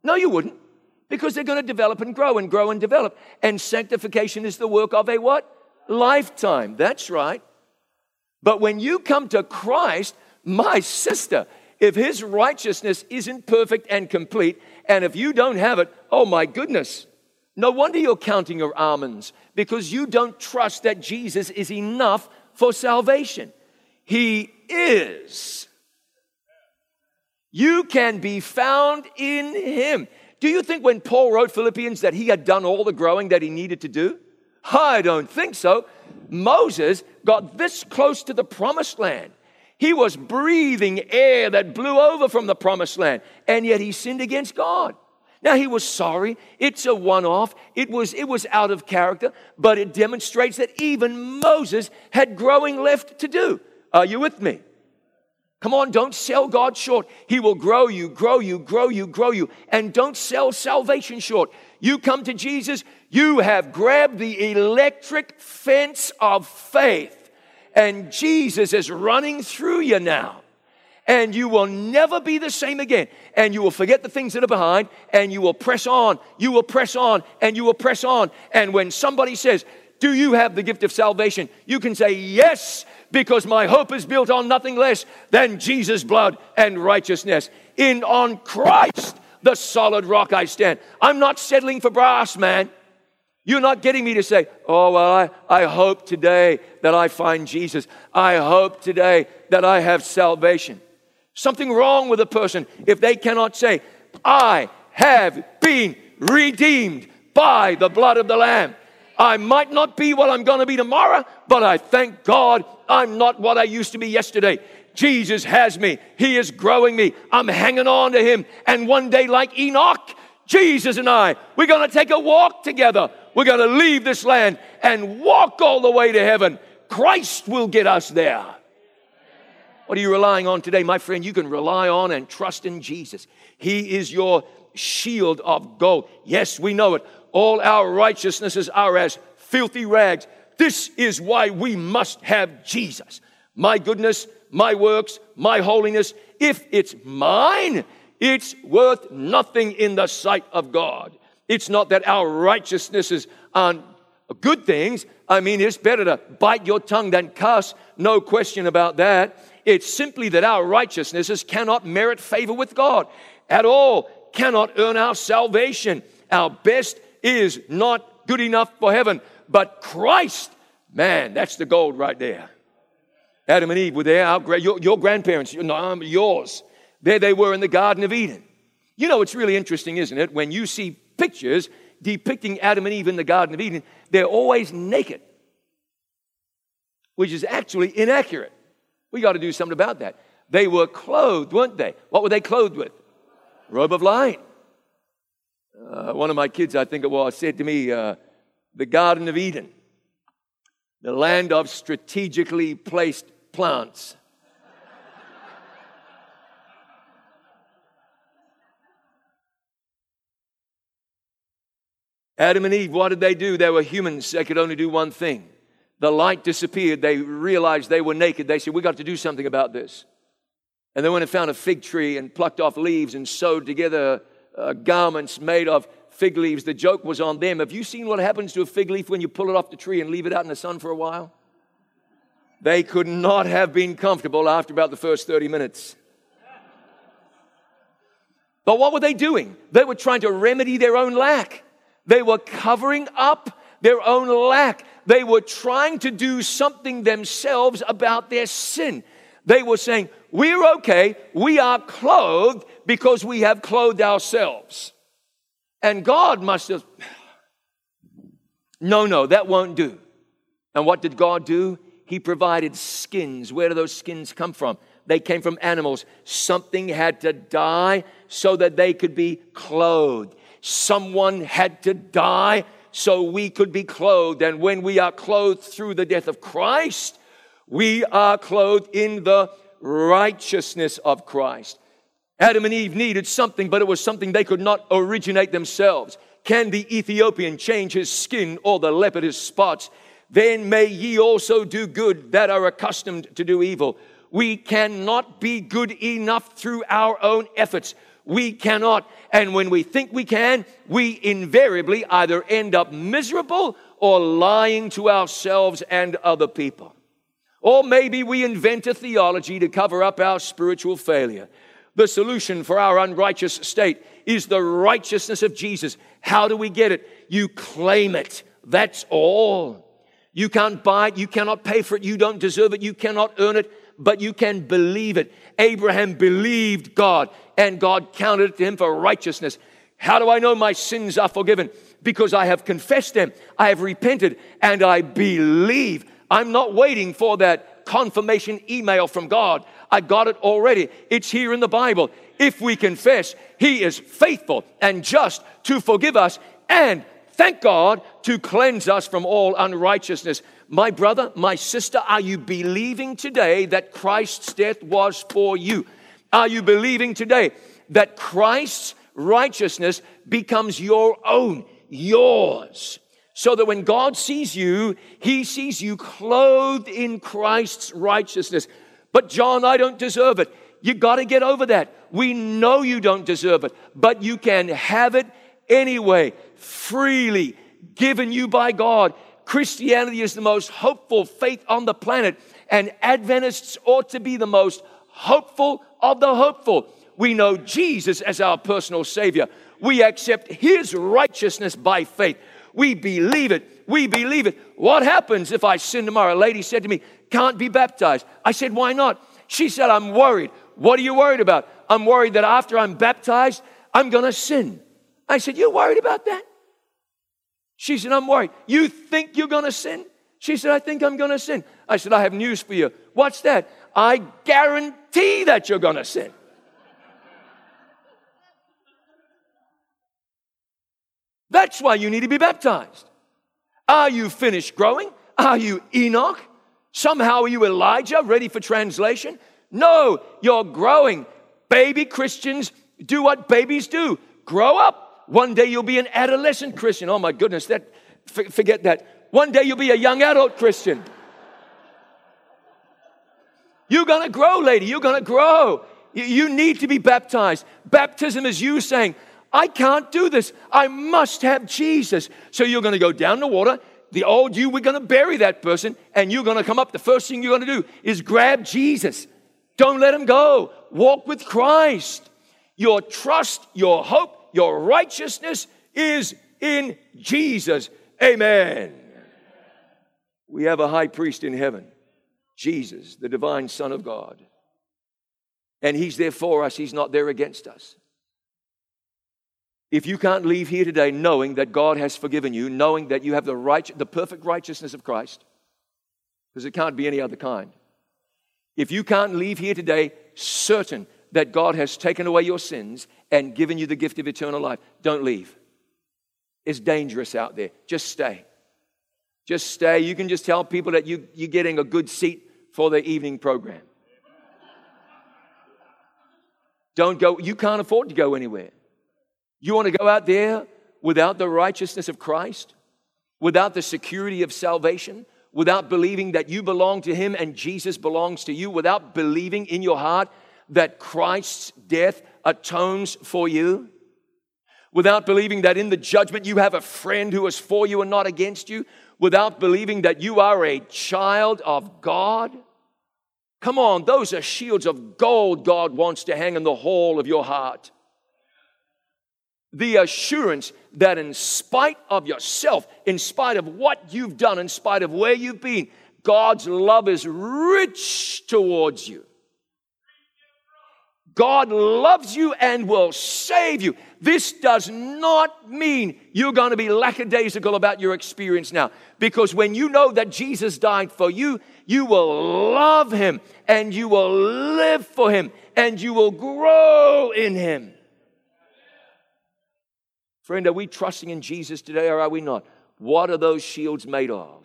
[0.03, 0.62] No, you wouldn't
[1.09, 3.17] because they're going to develop and grow and grow and develop.
[3.41, 5.49] And sanctification is the work of a what?
[5.87, 6.75] Lifetime.
[6.75, 7.41] That's right.
[8.41, 11.47] But when you come to Christ, my sister,
[11.79, 16.45] if his righteousness isn't perfect and complete, and if you don't have it, oh my
[16.45, 17.07] goodness,
[17.55, 22.73] no wonder you're counting your almonds because you don't trust that Jesus is enough for
[22.73, 23.53] salvation.
[24.03, 25.67] He is.
[27.51, 30.07] You can be found in him.
[30.43, 33.41] Do you think when Paul wrote Philippians that he had done all the growing that
[33.41, 34.19] he needed to do?
[34.65, 35.85] I don't think so.
[36.27, 39.31] Moses got this close to the promised land.
[39.77, 44.19] He was breathing air that blew over from the promised land, and yet he sinned
[44.19, 44.95] against God.
[45.41, 46.37] Now he was sorry.
[46.59, 47.55] It's a one-off.
[47.73, 52.83] It was it was out of character, but it demonstrates that even Moses had growing
[52.83, 53.61] left to do.
[53.93, 54.59] Are you with me?
[55.63, 57.07] Come on, don't sell God short.
[57.27, 59.49] He will grow you, grow you, grow you, grow you.
[59.69, 61.51] And don't sell salvation short.
[61.79, 67.31] You come to Jesus, you have grabbed the electric fence of faith,
[67.73, 70.41] and Jesus is running through you now.
[71.07, 73.07] And you will never be the same again.
[73.33, 76.51] And you will forget the things that are behind, and you will press on, you
[76.51, 78.31] will press on, and you will press on.
[78.51, 79.63] And when somebody says,
[79.99, 81.47] Do you have the gift of salvation?
[81.65, 86.37] You can say, Yes, because my hope is built on nothing less than Jesus' blood
[86.57, 87.49] and righteousness.
[87.77, 90.79] In on Christ, the solid rock I stand.
[90.99, 92.69] I'm not settling for brass, man.
[93.45, 97.45] You're not getting me to say, oh, well, I, I hope today that I find
[97.47, 97.87] Jesus.
[98.13, 100.81] I hope today that I have salvation.
[101.35, 103.81] Something wrong with a person if they cannot say,
[104.25, 108.75] I have been redeemed by the blood of the Lamb.
[109.17, 113.17] I might not be what I'm going to be tomorrow, but I thank God I'm
[113.17, 114.59] not what I used to be yesterday.
[114.93, 115.97] Jesus has me.
[116.17, 117.13] He is growing me.
[117.31, 118.45] I'm hanging on to Him.
[118.67, 120.15] And one day, like Enoch,
[120.45, 123.09] Jesus and I, we're going to take a walk together.
[123.33, 126.59] We're going to leave this land and walk all the way to heaven.
[126.89, 128.45] Christ will get us there.
[129.87, 131.25] What are you relying on today, my friend?
[131.25, 133.27] You can rely on and trust in Jesus.
[133.57, 134.43] He is your
[134.75, 136.09] shield of gold.
[136.23, 137.05] Yes, we know it.
[137.31, 140.27] All our righteousnesses are as filthy rags.
[140.57, 143.21] This is why we must have Jesus.
[143.55, 147.85] my goodness, my works, my holiness, if it's mine,
[148.19, 151.17] it's worth nothing in the sight of God.
[151.47, 153.75] It's not that our righteousnesses are
[154.41, 155.05] good things.
[155.27, 159.37] I mean, it's better to bite your tongue than cuss, no question about that.
[159.65, 163.07] It's simply that our righteousnesses cannot merit favor with God
[163.49, 166.01] at all, cannot earn our salvation.
[166.31, 170.51] Our best is not good enough for heaven, but Christ,
[170.93, 172.49] man, that's the gold right there.
[173.47, 176.63] Adam and Eve were there, our, your, your grandparents, no, yours.
[177.01, 178.43] There they were in the Garden of Eden.
[178.95, 180.33] You know, it's really interesting, isn't it?
[180.33, 181.69] When you see pictures
[182.01, 185.21] depicting Adam and Eve in the Garden of Eden, they're always naked,
[187.15, 188.53] which is actually inaccurate.
[189.11, 190.19] We got to do something about that.
[190.49, 191.95] They were clothed, weren't they?
[192.09, 192.91] What were they clothed with?
[193.69, 194.39] Robe of light.
[195.89, 198.15] Uh, one of my kids, I think it was, said to me, uh,
[198.75, 199.69] the Garden of Eden,
[201.01, 204.15] the land of strategically placed plants.
[212.37, 213.57] Adam and Eve, what did they do?
[213.57, 214.31] They were humans.
[214.31, 215.47] They could only do one thing.
[215.99, 217.01] The light disappeared.
[217.01, 218.47] They realized they were naked.
[218.47, 220.05] They said, We got to do something about this.
[220.95, 224.21] And they went and found a fig tree and plucked off leaves and sewed together
[224.57, 226.63] uh, garments made of fig leaves.
[226.63, 227.59] The joke was on them.
[227.59, 229.77] Have you seen what happens to a fig leaf when you pull it off the
[229.77, 231.31] tree and leave it out in the sun for a while?
[232.61, 235.95] They could not have been comfortable after about the first 30 minutes.
[238.65, 239.57] But what were they doing?
[239.71, 241.63] They were trying to remedy their own lack.
[242.07, 244.85] They were covering up their own lack.
[245.05, 249.03] They were trying to do something themselves about their sin.
[249.45, 251.17] They were saying, We're okay.
[251.33, 254.93] We are clothed because we have clothed ourselves.
[255.83, 256.85] And God must have,
[258.79, 259.99] no, no, that won't do.
[260.73, 261.77] And what did God do?
[262.05, 263.51] He provided skins.
[263.51, 264.77] Where do those skins come from?
[265.05, 266.05] They came from animals.
[266.23, 270.35] Something had to die so that they could be clothed.
[270.61, 274.41] Someone had to die so we could be clothed.
[274.41, 277.19] And when we are clothed through the death of Christ,
[277.67, 279.49] we are clothed in the
[279.81, 281.79] righteousness of Christ.
[282.43, 286.17] Adam and Eve needed something, but it was something they could not originate themselves.
[286.43, 289.89] Can the Ethiopian change his skin or the leopard his spots?
[290.29, 293.97] Then may ye also do good that are accustomed to do evil.
[294.29, 297.95] We cannot be good enough through our own efforts.
[298.25, 299.09] We cannot.
[299.31, 305.09] And when we think we can, we invariably either end up miserable or lying to
[305.09, 306.93] ourselves and other people.
[307.61, 311.47] Or maybe we invent a theology to cover up our spiritual failure.
[311.95, 315.97] The solution for our unrighteous state is the righteousness of Jesus.
[316.21, 317.07] How do we get it?
[317.29, 318.43] You claim it.
[318.63, 319.85] That's all.
[320.31, 321.17] You can't buy it.
[321.17, 322.03] You cannot pay for it.
[322.03, 322.81] You don't deserve it.
[322.81, 325.31] You cannot earn it, but you can believe it.
[325.59, 329.59] Abraham believed God, and God counted it to him for righteousness.
[329.97, 331.69] How do I know my sins are forgiven?
[332.01, 336.05] Because I have confessed them, I have repented, and I believe.
[336.31, 339.65] I'm not waiting for that confirmation email from God.
[339.93, 340.89] I got it already.
[341.11, 342.09] It's here in the Bible.
[342.39, 348.39] If we confess, He is faithful and just to forgive us and, thank God, to
[348.39, 350.41] cleanse us from all unrighteousness.
[350.67, 355.85] My brother, my sister, are you believing today that Christ's death was for you?
[356.31, 357.51] Are you believing today
[357.89, 362.97] that Christ's righteousness becomes your own, yours?
[363.35, 368.67] So that when God sees you, He sees you clothed in Christ's righteousness.
[369.13, 370.53] But John, I don't deserve it.
[370.81, 371.95] You got to get over that.
[372.11, 375.25] We know you don't deserve it, but you can have it
[375.69, 377.55] anyway, freely
[377.95, 379.13] given you by God.
[379.45, 382.39] Christianity is the most hopeful faith on the planet,
[382.69, 386.93] and Adventists ought to be the most hopeful of the hopeful.
[387.15, 389.47] We know Jesus as our personal Savior.
[389.79, 392.37] We accept His righteousness by faith.
[392.73, 393.83] We believe it.
[393.87, 394.57] We believe it.
[394.75, 396.33] What happens if I sin tomorrow?
[396.33, 398.25] A lady said to me, Can't be baptized.
[398.43, 399.23] I said, Why not?
[399.47, 400.49] She said, I'm worried.
[400.75, 401.67] What are you worried about?
[401.89, 403.61] I'm worried that after I'm baptized,
[403.93, 404.81] I'm going to sin.
[405.29, 406.43] I said, You're worried about that?
[407.75, 408.51] She said, I'm worried.
[408.65, 410.05] You think you're going to sin?
[410.39, 411.63] She said, I think I'm going to sin.
[411.87, 412.91] I said, I have news for you.
[413.13, 413.69] What's that?
[413.95, 416.33] I guarantee that you're going to sin.
[421.53, 423.07] That's why you need to be baptized.
[423.87, 425.09] Are you finished growing?
[425.37, 426.41] Are you Enoch?
[426.91, 429.37] Somehow are you Elijah, ready for translation?
[429.71, 431.27] No, you're growing.
[431.69, 432.71] Baby Christians
[433.03, 435.23] do what babies do grow up.
[435.27, 437.07] One day you'll be an adolescent Christian.
[437.09, 437.87] Oh my goodness, that
[438.25, 439.27] forget that.
[439.29, 441.03] One day you'll be a young adult Christian.
[443.89, 444.87] You're to grow, lady.
[444.87, 445.85] You're to grow.
[446.13, 447.65] You need to be baptized.
[447.85, 449.15] Baptism is you saying,
[449.53, 450.51] I can't do this.
[450.71, 452.29] I must have Jesus.
[452.49, 453.79] So you're going to go down the water.
[454.11, 456.91] The old you, we're going to bury that person, and you're going to come up.
[456.91, 459.27] The first thing you're going to do is grab Jesus.
[459.77, 460.71] Don't let him go.
[460.91, 462.29] Walk with Christ.
[462.75, 467.89] Your trust, your hope, your righteousness is in Jesus.
[468.21, 468.93] Amen.
[470.47, 471.87] We have a high priest in heaven,
[472.55, 474.39] Jesus, the divine Son of God.
[475.81, 477.95] And he's there for us, he's not there against us.
[479.93, 483.35] If you can't leave here today knowing that God has forgiven you, knowing that you
[483.35, 485.45] have the, right, the perfect righteousness of Christ,
[486.51, 487.71] because it can't be any other kind.
[488.75, 493.53] If you can't leave here today certain that God has taken away your sins and
[493.53, 495.55] given you the gift of eternal life, don't leave.
[496.65, 497.69] It's dangerous out there.
[497.85, 498.45] Just stay.
[499.45, 499.99] Just stay.
[499.99, 503.37] You can just tell people that you, you're getting a good seat for the evening
[503.37, 503.83] program.
[506.95, 508.71] Don't go, you can't afford to go anywhere.
[509.65, 510.67] You want to go out there
[511.01, 512.75] without the righteousness of Christ,
[513.39, 518.43] without the security of salvation, without believing that you belong to Him and Jesus belongs
[518.43, 520.27] to you, without believing in your heart
[520.67, 523.87] that Christ's death atones for you,
[524.91, 528.11] without believing that in the judgment you have a friend who is for you and
[528.11, 528.85] not against you,
[529.17, 532.51] without believing that you are a child of God.
[533.61, 537.27] Come on, those are shields of gold God wants to hang in the hall of
[537.27, 537.91] your heart.
[539.73, 545.01] The assurance that, in spite of yourself, in spite of what you've done, in spite
[545.03, 545.87] of where you've been,
[546.21, 549.25] God's love is rich towards you.
[551.35, 553.95] God loves you and will save you.
[554.21, 558.91] This does not mean you're going to be lackadaisical about your experience now.
[559.17, 564.07] Because when you know that Jesus died for you, you will love him and you
[564.07, 567.93] will live for him and you will grow in him.
[570.43, 572.65] Friend, are we trusting in Jesus today or are we not?
[572.97, 574.63] What are those shields made of?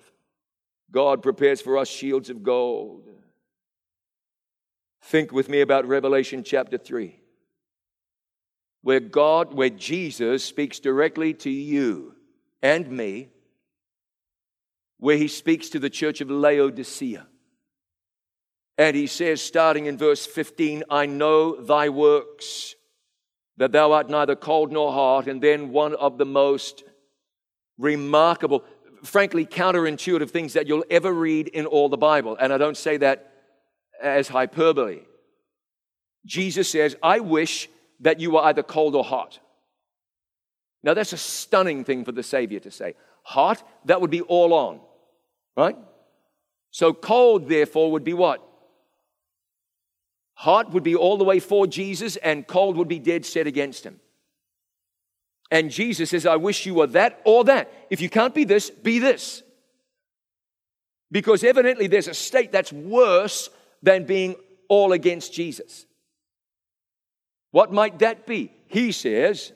[0.91, 3.09] God prepares for us shields of gold.
[5.03, 7.19] Think with me about Revelation chapter 3,
[8.83, 12.15] where God, where Jesus speaks directly to you
[12.61, 13.29] and me,
[14.99, 17.27] where he speaks to the church of Laodicea.
[18.77, 22.75] And he says, starting in verse 15, I know thy works,
[23.59, 25.29] that thou art neither cold nor hot.
[25.29, 26.85] And then one of the most
[27.77, 28.65] remarkable,
[29.05, 32.37] frankly, counterintuitive things that you'll ever read in all the Bible.
[32.41, 33.33] And I don't say that
[34.03, 35.01] as hyperbole.
[36.25, 37.69] Jesus says, I wish
[38.01, 39.39] that you were either cold or hot.
[40.83, 42.95] Now, that's a stunning thing for the Savior to say.
[43.23, 44.81] Hot, that would be all on,
[45.57, 45.77] right?
[46.71, 48.48] So, cold, therefore, would be what?
[50.43, 53.83] Hot would be all the way for Jesus, and cold would be dead set against
[53.83, 53.99] him.
[55.51, 57.73] And Jesus says, I wish you were that or that.
[57.91, 59.43] If you can't be this, be this.
[61.11, 63.51] Because evidently there's a state that's worse
[63.83, 64.37] than being
[64.69, 65.87] all against Jesus.
[67.51, 68.53] What might that be?
[68.69, 69.53] He says,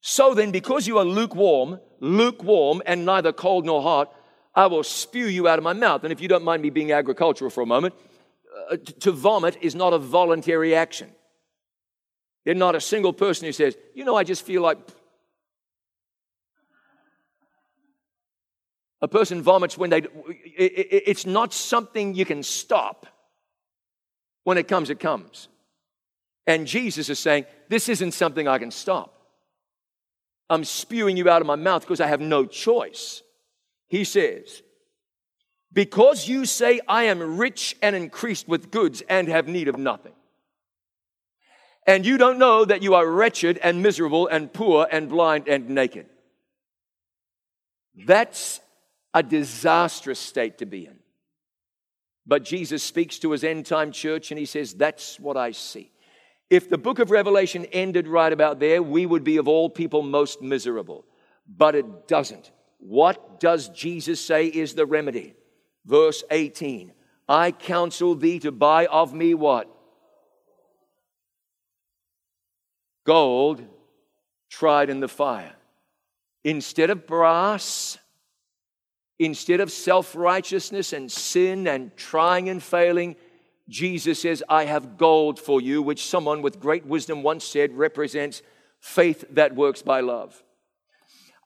[0.00, 4.14] So then, because you are lukewarm, lukewarm, and neither cold nor hot,
[4.54, 6.04] I will spew you out of my mouth.
[6.04, 7.94] And if you don't mind me being agricultural for a moment,
[8.70, 11.10] uh, to vomit is not a voluntary action.
[12.44, 14.78] There's not a single person who says, You know, I just feel like.
[19.00, 20.02] A person vomits when they.
[20.56, 23.06] It's not something you can stop.
[24.44, 25.48] When it comes, it comes.
[26.46, 29.14] And Jesus is saying, This isn't something I can stop.
[30.50, 33.22] I'm spewing you out of my mouth because I have no choice.
[33.88, 34.62] He says,
[35.72, 40.12] Because you say, I am rich and increased with goods and have need of nothing.
[41.86, 45.70] And you don't know that you are wretched and miserable and poor and blind and
[45.70, 46.06] naked.
[48.06, 48.60] That's
[49.14, 50.98] a disastrous state to be in.
[52.26, 55.90] But Jesus speaks to his end time church and he says, That's what I see.
[56.50, 60.02] If the book of Revelation ended right about there, we would be of all people
[60.02, 61.04] most miserable.
[61.46, 62.50] But it doesn't.
[62.78, 65.34] What does Jesus say is the remedy?
[65.88, 66.92] Verse 18
[67.28, 69.68] I counsel thee to buy of me what?
[73.04, 73.64] Gold
[74.48, 75.54] tried in the fire.
[76.44, 77.98] Instead of brass,
[79.18, 83.16] Instead of self righteousness and sin and trying and failing,
[83.68, 88.42] Jesus says, I have gold for you, which someone with great wisdom once said represents
[88.80, 90.40] faith that works by love.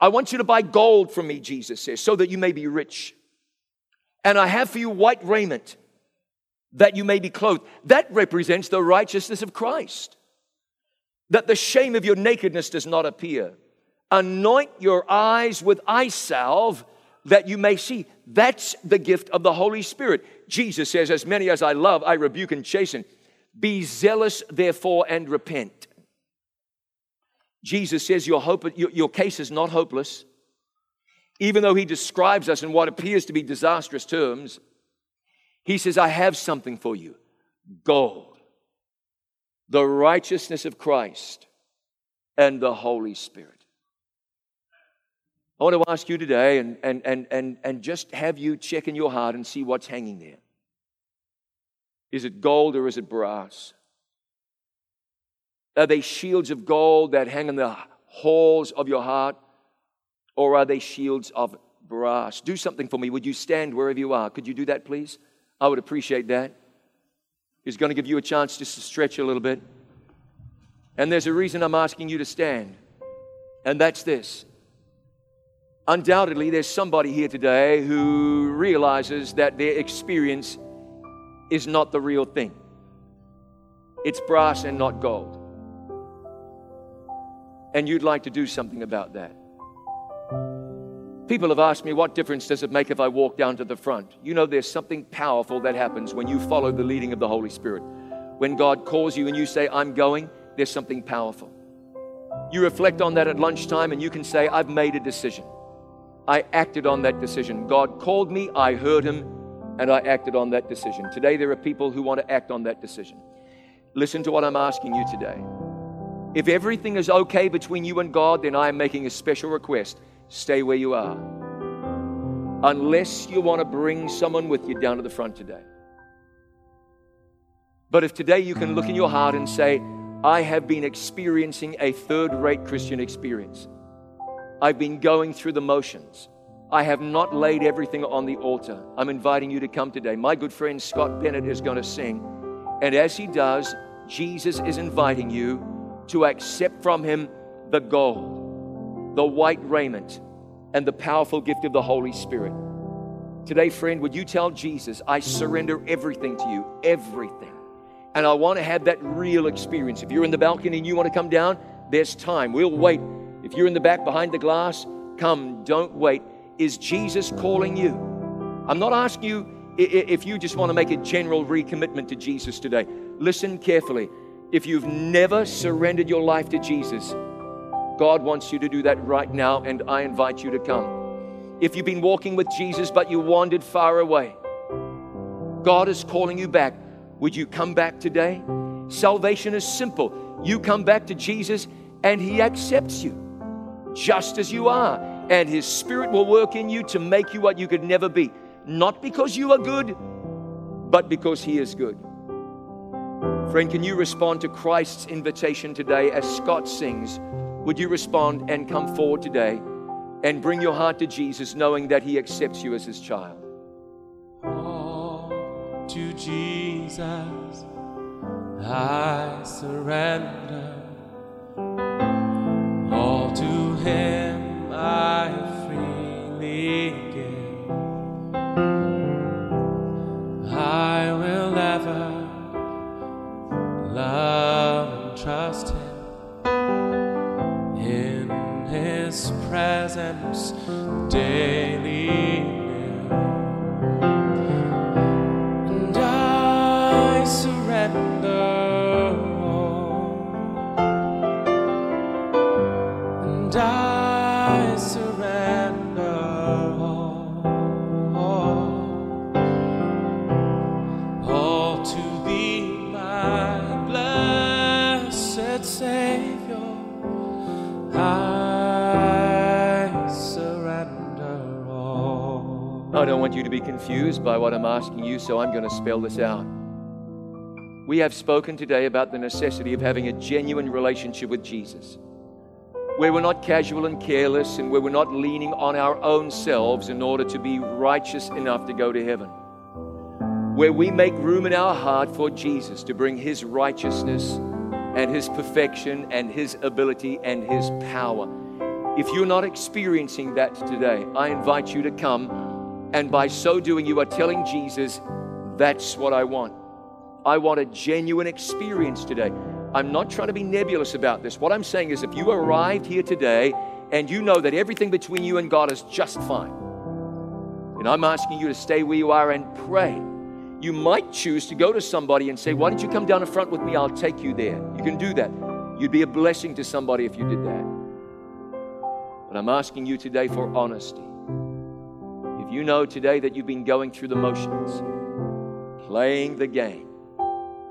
[0.01, 2.67] I want you to buy gold from me, Jesus says, so that you may be
[2.67, 3.15] rich.
[4.25, 5.77] And I have for you white raiment,
[6.75, 7.63] that you may be clothed.
[7.85, 10.17] That represents the righteousness of Christ.
[11.31, 13.55] That the shame of your nakedness does not appear.
[14.11, 16.85] Anoint your eyes with eye salve
[17.25, 18.07] that you may see.
[18.27, 20.25] That's the gift of the Holy Spirit.
[20.49, 23.05] Jesus says, As many as I love, I rebuke and chasten.
[23.59, 25.87] Be zealous, therefore, and repent.
[27.65, 30.25] Jesus says, Your, hope, your, your case is not hopeless.
[31.43, 34.61] Even though he describes us in what appears to be disastrous terms,
[35.65, 37.17] he says, I have something for you
[37.83, 38.37] gold,
[39.69, 41.49] the righteousness of Christ,
[42.39, 43.65] and the Holy Spirit.
[45.59, 48.87] I want to ask you today and, and, and, and, and just have you check
[48.87, 50.39] in your heart and see what's hanging there.
[52.13, 53.75] Is it gold or is it brass?
[55.77, 57.77] Are they shields of gold that hang in the
[58.07, 59.35] halls of your heart?
[60.37, 61.57] Or are they shields of
[61.89, 62.41] brass?
[62.41, 63.11] Do something for me.
[63.11, 64.31] Would you stand wherever you are?
[64.31, 65.19] Could you do that, please?
[65.61, 66.57] I would appreciate that.
[67.65, 69.63] He's going to give you a chance just to stretch a little bit.
[70.97, 72.77] And there's a reason I'm asking you to stand,
[73.65, 74.45] and that's this.
[75.89, 80.59] Undoubtedly, there's somebody here today who realizes that their experience
[81.51, 82.53] is not the real thing.
[84.05, 85.39] It's brass and not gold.
[87.75, 89.35] And you'd like to do something about that.
[91.33, 93.75] People have asked me, what difference does it make if I walk down to the
[93.75, 94.19] front?
[94.23, 97.49] You know, there's something powerful that happens when you follow the leading of the Holy
[97.49, 97.83] Spirit.
[98.37, 100.29] When God calls you and you say, I'm going,
[100.59, 101.51] there's something powerful.
[102.53, 105.47] You reflect on that at lunchtime and you can say, I've made a decision.
[106.29, 107.67] I acted on that decision.
[107.67, 109.27] God called me, I heard Him,
[109.79, 111.11] and I acted on that decision.
[111.13, 113.17] Today, there are people who want to act on that decision.
[113.95, 115.43] Listen to what I'm asking you today.
[116.35, 119.99] If everything is okay between you and God, then I am making a special request
[120.33, 121.19] stay where you are.
[122.63, 125.61] Unless you want to bring someone with you down to the front today.
[127.91, 129.83] But if today you can look in your heart and say,
[130.25, 133.69] I have been experiencing a third rate Christian experience.
[134.63, 136.31] I've been going through the motions.
[136.71, 138.83] I have not laid everything on the altar.
[138.97, 140.17] I'm inviting you to come today.
[140.17, 142.25] My good friend Scott Bennett is going to sing.
[142.81, 143.75] And as he does,
[144.09, 145.63] Jesus is inviting you
[146.07, 147.29] to accept from him
[147.71, 148.42] the gold
[149.15, 150.21] the white raiment,
[150.75, 152.53] and the powerful gift of the Holy Spirit.
[153.45, 157.53] Today, friend, would you tell Jesus, I surrender everything to you, everything.
[158.15, 160.03] And I want to have that real experience.
[160.03, 161.59] If you're in the balcony and you want to come down,
[161.91, 162.53] there's time.
[162.53, 163.01] We'll wait.
[163.43, 164.87] If you're in the back behind the glass,
[165.19, 166.23] come, don't wait.
[166.59, 167.91] Is Jesus calling you?
[168.69, 172.61] I'm not asking you if you just want to make a general recommitment to Jesus
[172.61, 172.87] today.
[173.19, 174.09] Listen carefully.
[174.53, 177.15] If you've never surrendered your life to Jesus,
[178.03, 181.57] God wants you to do that right now, and I invite you to come.
[181.61, 184.35] If you've been walking with Jesus but you wandered far away,
[185.63, 186.75] God is calling you back.
[187.21, 188.43] Would you come back today?
[188.89, 190.41] Salvation is simple.
[190.43, 191.69] You come back to Jesus,
[192.03, 193.15] and He accepts you
[193.95, 194.99] just as you are,
[195.31, 198.33] and His Spirit will work in you to make you what you could never be.
[198.67, 199.97] Not because you are good,
[200.91, 201.97] but because He is good.
[203.53, 207.21] Friend, can you respond to Christ's invitation today as Scott sings?
[207.65, 209.61] Would you respond and come forward today
[210.25, 213.39] and bring your heart to Jesus, knowing that He accepts you as His child?
[214.45, 215.33] All
[215.89, 217.65] to Jesus
[218.65, 220.75] I surrender.
[222.93, 225.31] All to Him I
[225.67, 227.71] freely give.
[230.53, 232.29] I will ever
[233.93, 235.82] love and trust Him.
[239.51, 240.53] Presence
[241.13, 242.52] daily
[273.23, 276.01] want you to be confused by what I'm asking you, so I'm going to spell
[276.01, 276.45] this out.
[277.87, 281.99] We have spoken today about the necessity of having a genuine relationship with Jesus,
[282.97, 286.89] where we're not casual and careless and where we're not leaning on our own selves
[286.89, 289.29] in order to be righteous enough to go to heaven,
[290.57, 294.33] where we make room in our heart for Jesus to bring His righteousness
[294.97, 298.29] and His perfection and His ability and His power.
[298.99, 302.52] If you're not experiencing that today, I invite you to come
[302.93, 305.01] and by so doing, you are telling Jesus,
[305.57, 306.55] That's what I want.
[307.25, 309.33] I want a genuine experience today.
[309.75, 311.39] I'm not trying to be nebulous about this.
[311.39, 313.53] What I'm saying is, if you arrived here today
[313.91, 316.53] and you know that everything between you and God is just fine,
[317.79, 319.93] and I'm asking you to stay where you are and pray.
[320.61, 323.27] You might choose to go to somebody and say, Why don't you come down the
[323.27, 323.75] front with me?
[323.75, 324.57] I'll take you there.
[324.77, 325.31] You can do that.
[325.79, 327.65] You'd be a blessing to somebody if you did that.
[329.29, 331.03] But I'm asking you today for honesty.
[332.53, 334.83] You know today that you've been going through the motions,
[335.87, 336.87] playing the game,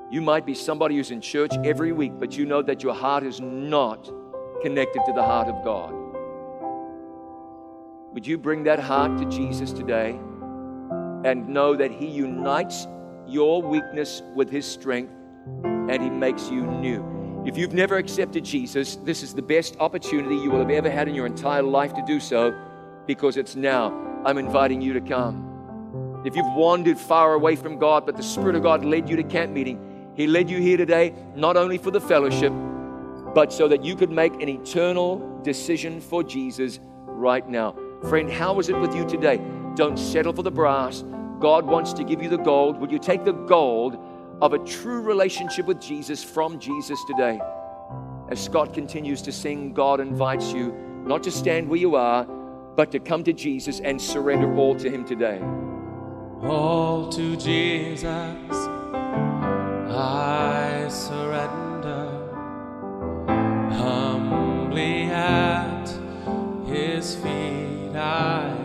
[0.10, 3.24] you might be somebody who's in church every week, but you know that your heart
[3.24, 4.12] is not
[4.64, 5.94] connected to the heart of God.
[8.12, 10.20] Would you bring that heart to Jesus today
[11.26, 12.88] and know that He unites
[13.28, 15.14] your weakness with His strength
[15.64, 17.44] and He makes you new?
[17.46, 21.08] If you've never accepted Jesus, this is the best opportunity you will have ever had
[21.08, 22.52] in your entire life to do so
[23.06, 24.11] because it's now.
[24.26, 26.22] I'm inviting you to come.
[26.26, 29.24] If you've wandered far away from God, but the Spirit of God led you to
[29.24, 32.54] camp meeting, He led you here today not only for the fellowship,
[33.34, 37.76] but so that you could make an eternal decision for Jesus right now.
[38.10, 39.42] Friend, how is it with you today?
[39.76, 41.04] Don't settle for the brass.
[41.40, 42.78] God wants to give you the gold.
[42.78, 43.98] Will you take the gold
[44.42, 47.40] of a true relationship with Jesus from Jesus today?
[48.30, 50.72] As Scott continues to sing, God invites you
[51.06, 52.28] not to stand where you are,
[52.76, 55.40] but to come to Jesus and surrender all to Him today.
[56.44, 58.56] All to Jesus
[59.94, 62.10] I surrender
[63.72, 65.88] humbly at
[66.66, 67.96] His feet.
[67.96, 68.61] I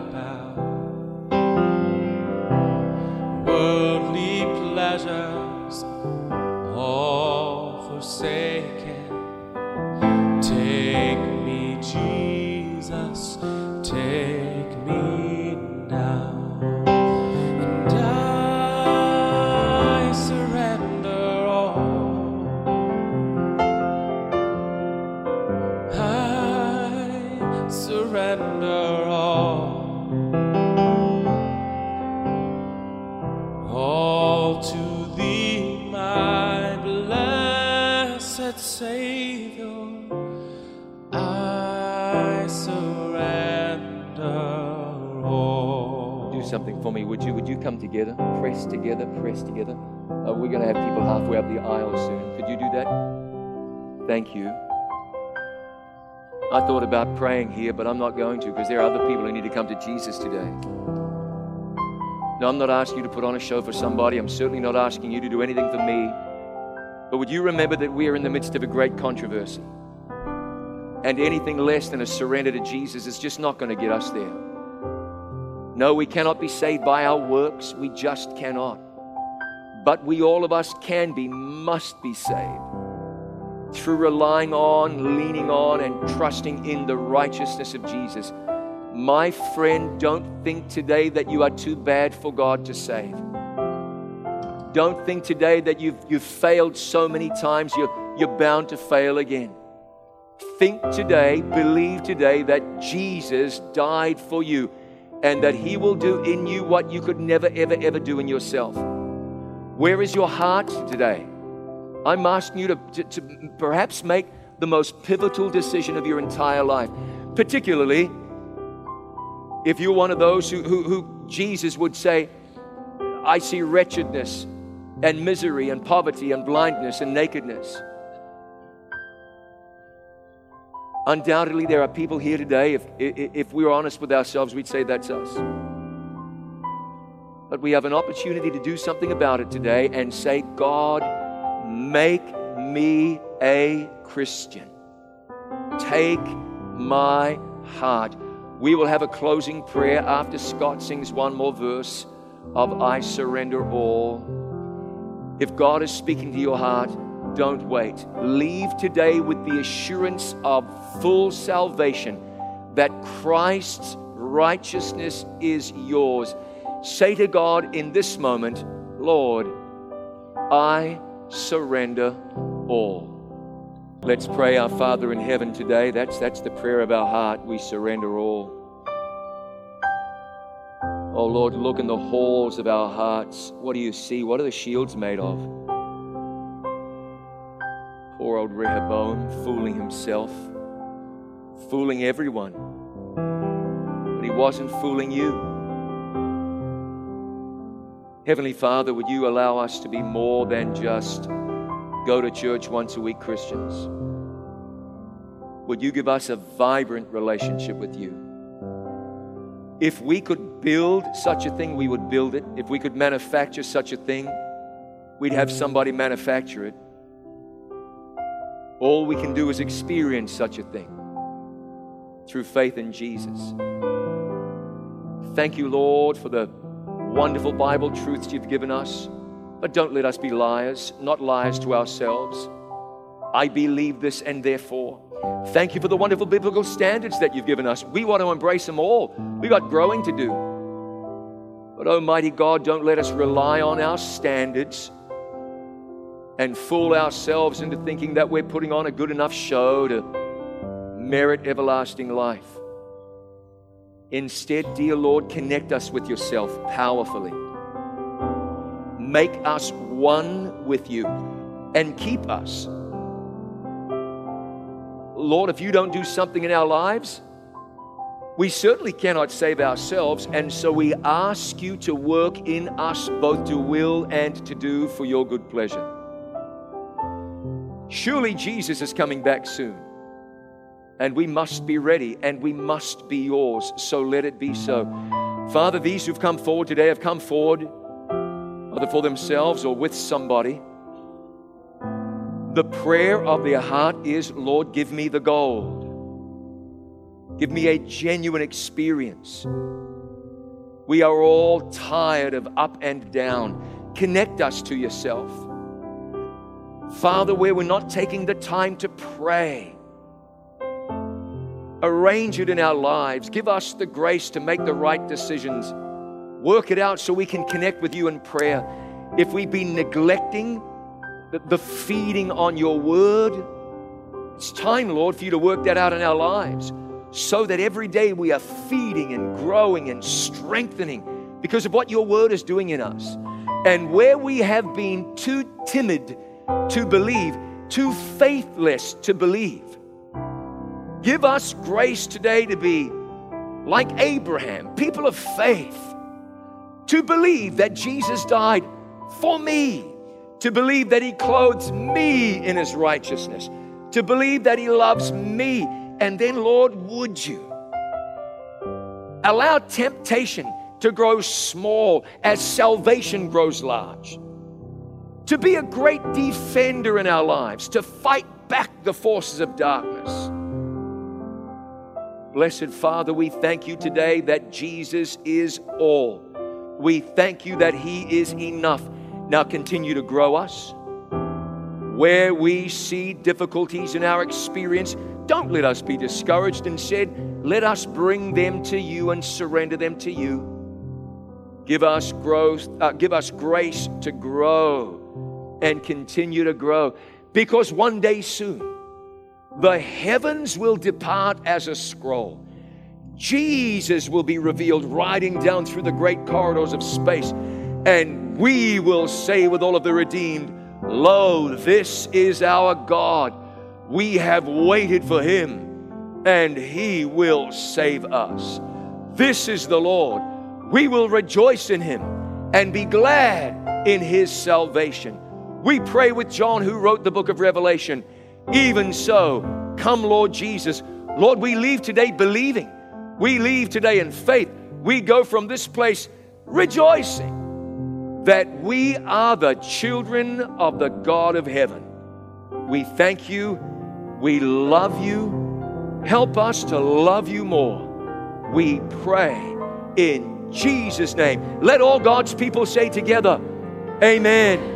[47.16, 47.32] would you?
[47.32, 48.14] Would you come together?
[48.40, 49.72] Press together, press together.
[49.72, 52.36] Uh, we're going to have people halfway up the aisle soon.
[52.36, 54.06] Could you do that?
[54.06, 54.48] Thank you.
[56.52, 59.24] I thought about praying here, but I'm not going to because there are other people
[59.24, 60.44] who need to come to Jesus today.
[62.38, 64.18] No, I'm not asking you to put on a show for somebody.
[64.18, 66.10] I'm certainly not asking you to do anything for me.
[67.10, 69.62] But would you remember that we are in the midst of a great controversy?
[71.04, 74.10] And anything less than a surrender to Jesus is just not going to get us
[74.10, 74.45] there.
[75.76, 77.74] No, we cannot be saved by our works.
[77.74, 78.80] We just cannot.
[79.84, 82.62] But we, all of us, can be, must be saved
[83.74, 88.32] through relying on, leaning on, and trusting in the righteousness of Jesus.
[88.94, 93.14] My friend, don't think today that you are too bad for God to save.
[94.72, 99.18] Don't think today that you've, you've failed so many times, you're, you're bound to fail
[99.18, 99.54] again.
[100.58, 104.70] Think today, believe today that Jesus died for you
[105.26, 108.28] and that He will do in you what you could never, ever, ever do in
[108.28, 108.76] yourself.
[109.76, 111.26] Where is your heart today?
[112.06, 114.28] I'm asking you to, to, to perhaps make
[114.60, 116.90] the most pivotal decision of your entire life,
[117.34, 118.08] particularly
[119.64, 122.28] if you're one of those who, who, who Jesus would say,
[123.24, 124.46] I see wretchedness
[125.02, 127.82] and misery and poverty and blindness and nakedness.
[131.08, 134.82] Undoubtedly, there are people here today, if, if, we were honest with ourselves, we'd say
[134.82, 135.32] that's us.
[137.48, 141.04] But we have an opportunity to do something about it today and say, God,
[141.68, 142.24] make
[142.58, 144.68] me a Christian.
[145.78, 146.26] Take
[146.74, 147.38] my
[147.78, 148.16] heart.
[148.58, 152.04] We will have a closing prayer after Scott sings one more verse
[152.56, 155.36] of I surrender all.
[155.38, 156.90] If God is speaking to your heart,
[157.36, 158.06] don't wait.
[158.16, 160.64] Leave today with the assurance of
[161.00, 162.20] full salvation
[162.74, 166.34] that Christ's righteousness is yours.
[166.82, 168.64] Say to God in this moment,
[169.00, 169.46] Lord,
[170.50, 172.16] I surrender
[172.68, 173.12] all.
[174.02, 175.90] Let's pray our Father in heaven today.
[175.90, 177.44] That's, that's the prayer of our heart.
[177.44, 178.52] We surrender all.
[181.14, 183.52] Oh Lord, look in the halls of our hearts.
[183.56, 184.22] What do you see?
[184.22, 185.65] What are the shields made of?
[188.26, 190.32] Poor old Rehoboam fooling himself,
[191.70, 192.54] fooling everyone.
[194.16, 195.30] But he wasn't fooling you.
[198.26, 201.28] Heavenly Father, would you allow us to be more than just
[202.04, 203.86] go to church once a week Christians?
[205.68, 208.12] Would you give us a vibrant relationship with you?
[209.78, 212.42] If we could build such a thing, we would build it.
[212.56, 214.28] If we could manufacture such a thing,
[215.20, 216.74] we'd have somebody manufacture it.
[218.78, 220.88] All we can do is experience such a thing
[222.28, 223.54] through faith in Jesus.
[225.34, 226.48] Thank you, Lord, for the
[226.86, 229.08] wonderful Bible truths you've given us.
[229.60, 232.50] But don't let us be liars, not liars to ourselves.
[233.32, 235.00] I believe this and therefore.
[235.48, 237.82] Thank you for the wonderful biblical standards that you've given us.
[237.84, 239.14] We want to embrace them all.
[239.40, 240.28] We've got growing to do.
[241.78, 244.90] But Almighty God, don't let us rely on our standards
[246.38, 250.02] and fool ourselves into thinking that we're putting on a good enough show to
[250.98, 252.46] merit everlasting life.
[254.10, 257.32] Instead, dear Lord, connect us with yourself powerfully.
[258.98, 261.06] Make us one with you
[261.74, 262.66] and keep us.
[265.16, 267.22] Lord, if you don't do something in our lives,
[268.36, 273.46] we certainly cannot save ourselves, and so we ask you to work in us both
[273.48, 275.95] to will and to do for your good pleasure.
[277.88, 279.76] Surely Jesus is coming back soon.
[280.98, 283.72] And we must be ready and we must be yours.
[283.76, 284.84] So let it be so.
[285.52, 290.60] Father, these who've come forward today have come forward, either for themselves or with somebody.
[292.54, 295.84] The prayer of their heart is Lord, give me the gold.
[297.38, 299.46] Give me a genuine experience.
[300.86, 303.92] We are all tired of up and down.
[303.94, 305.30] Connect us to yourself.
[306.94, 309.76] Father, where we're not taking the time to pray,
[311.82, 313.28] Arrange it in our lives.
[313.28, 315.72] Give us the grace to make the right decisions.
[316.42, 318.66] Work it out so we can connect with you in prayer.
[319.18, 320.62] If we've been neglecting
[321.48, 323.44] the, feeding on your word,
[324.34, 326.72] it's time, Lord, for you to work that out in our lives
[327.10, 332.06] so that every day we are feeding and growing and strengthening because of what your
[332.06, 333.16] word is doing in us.
[333.66, 336.16] And where we have been too timid
[336.70, 337.36] to believe,
[337.68, 339.76] too faithless to believe,
[341.06, 342.90] Give us grace today to be
[343.64, 345.78] like Abraham, people of faith,
[346.88, 348.64] to believe that Jesus died
[349.20, 349.84] for me,
[350.40, 353.48] to believe that he clothes me in his righteousness,
[353.92, 355.62] to believe that he loves me.
[356.00, 357.52] And then, Lord, would you
[359.22, 364.18] allow temptation to grow small as salvation grows large?
[365.26, 370.30] To be a great defender in our lives, to fight back the forces of darkness
[372.36, 376.22] Blessed Father, we thank you today that Jesus is all.
[376.78, 378.82] We thank you that He is enough.
[379.30, 380.74] Now continue to grow us.
[381.96, 386.66] Where we see difficulties in our experience, don't let us be discouraged.
[386.66, 391.62] Instead, let us bring them to you and surrender them to you.
[391.64, 394.95] Give us growth, uh, give us grace to grow
[395.62, 396.96] and continue to grow.
[397.32, 398.62] Because one day soon,
[399.60, 402.44] the heavens will depart as a scroll.
[403.14, 407.32] Jesus will be revealed riding down through the great corridors of space.
[407.86, 410.52] And we will say with all of the redeemed,
[410.82, 413.32] Lo, this is our God.
[413.88, 418.60] We have waited for him, and he will save us.
[419.14, 420.22] This is the Lord.
[420.70, 422.02] We will rejoice in him
[422.52, 425.18] and be glad in his salvation.
[425.66, 428.04] We pray with John, who wrote the book of Revelation.
[428.52, 430.80] Even so, come, Lord Jesus.
[431.18, 432.70] Lord, we leave today believing.
[433.18, 434.48] We leave today in faith.
[434.84, 436.08] We go from this place
[436.44, 441.82] rejoicing that we are the children of the God of heaven.
[442.68, 443.54] We thank you.
[444.20, 446.00] We love you.
[446.06, 448.52] Help us to love you more.
[448.52, 449.34] We pray
[449.96, 451.60] in Jesus' name.
[451.60, 453.40] Let all God's people say together,
[454.00, 454.75] Amen.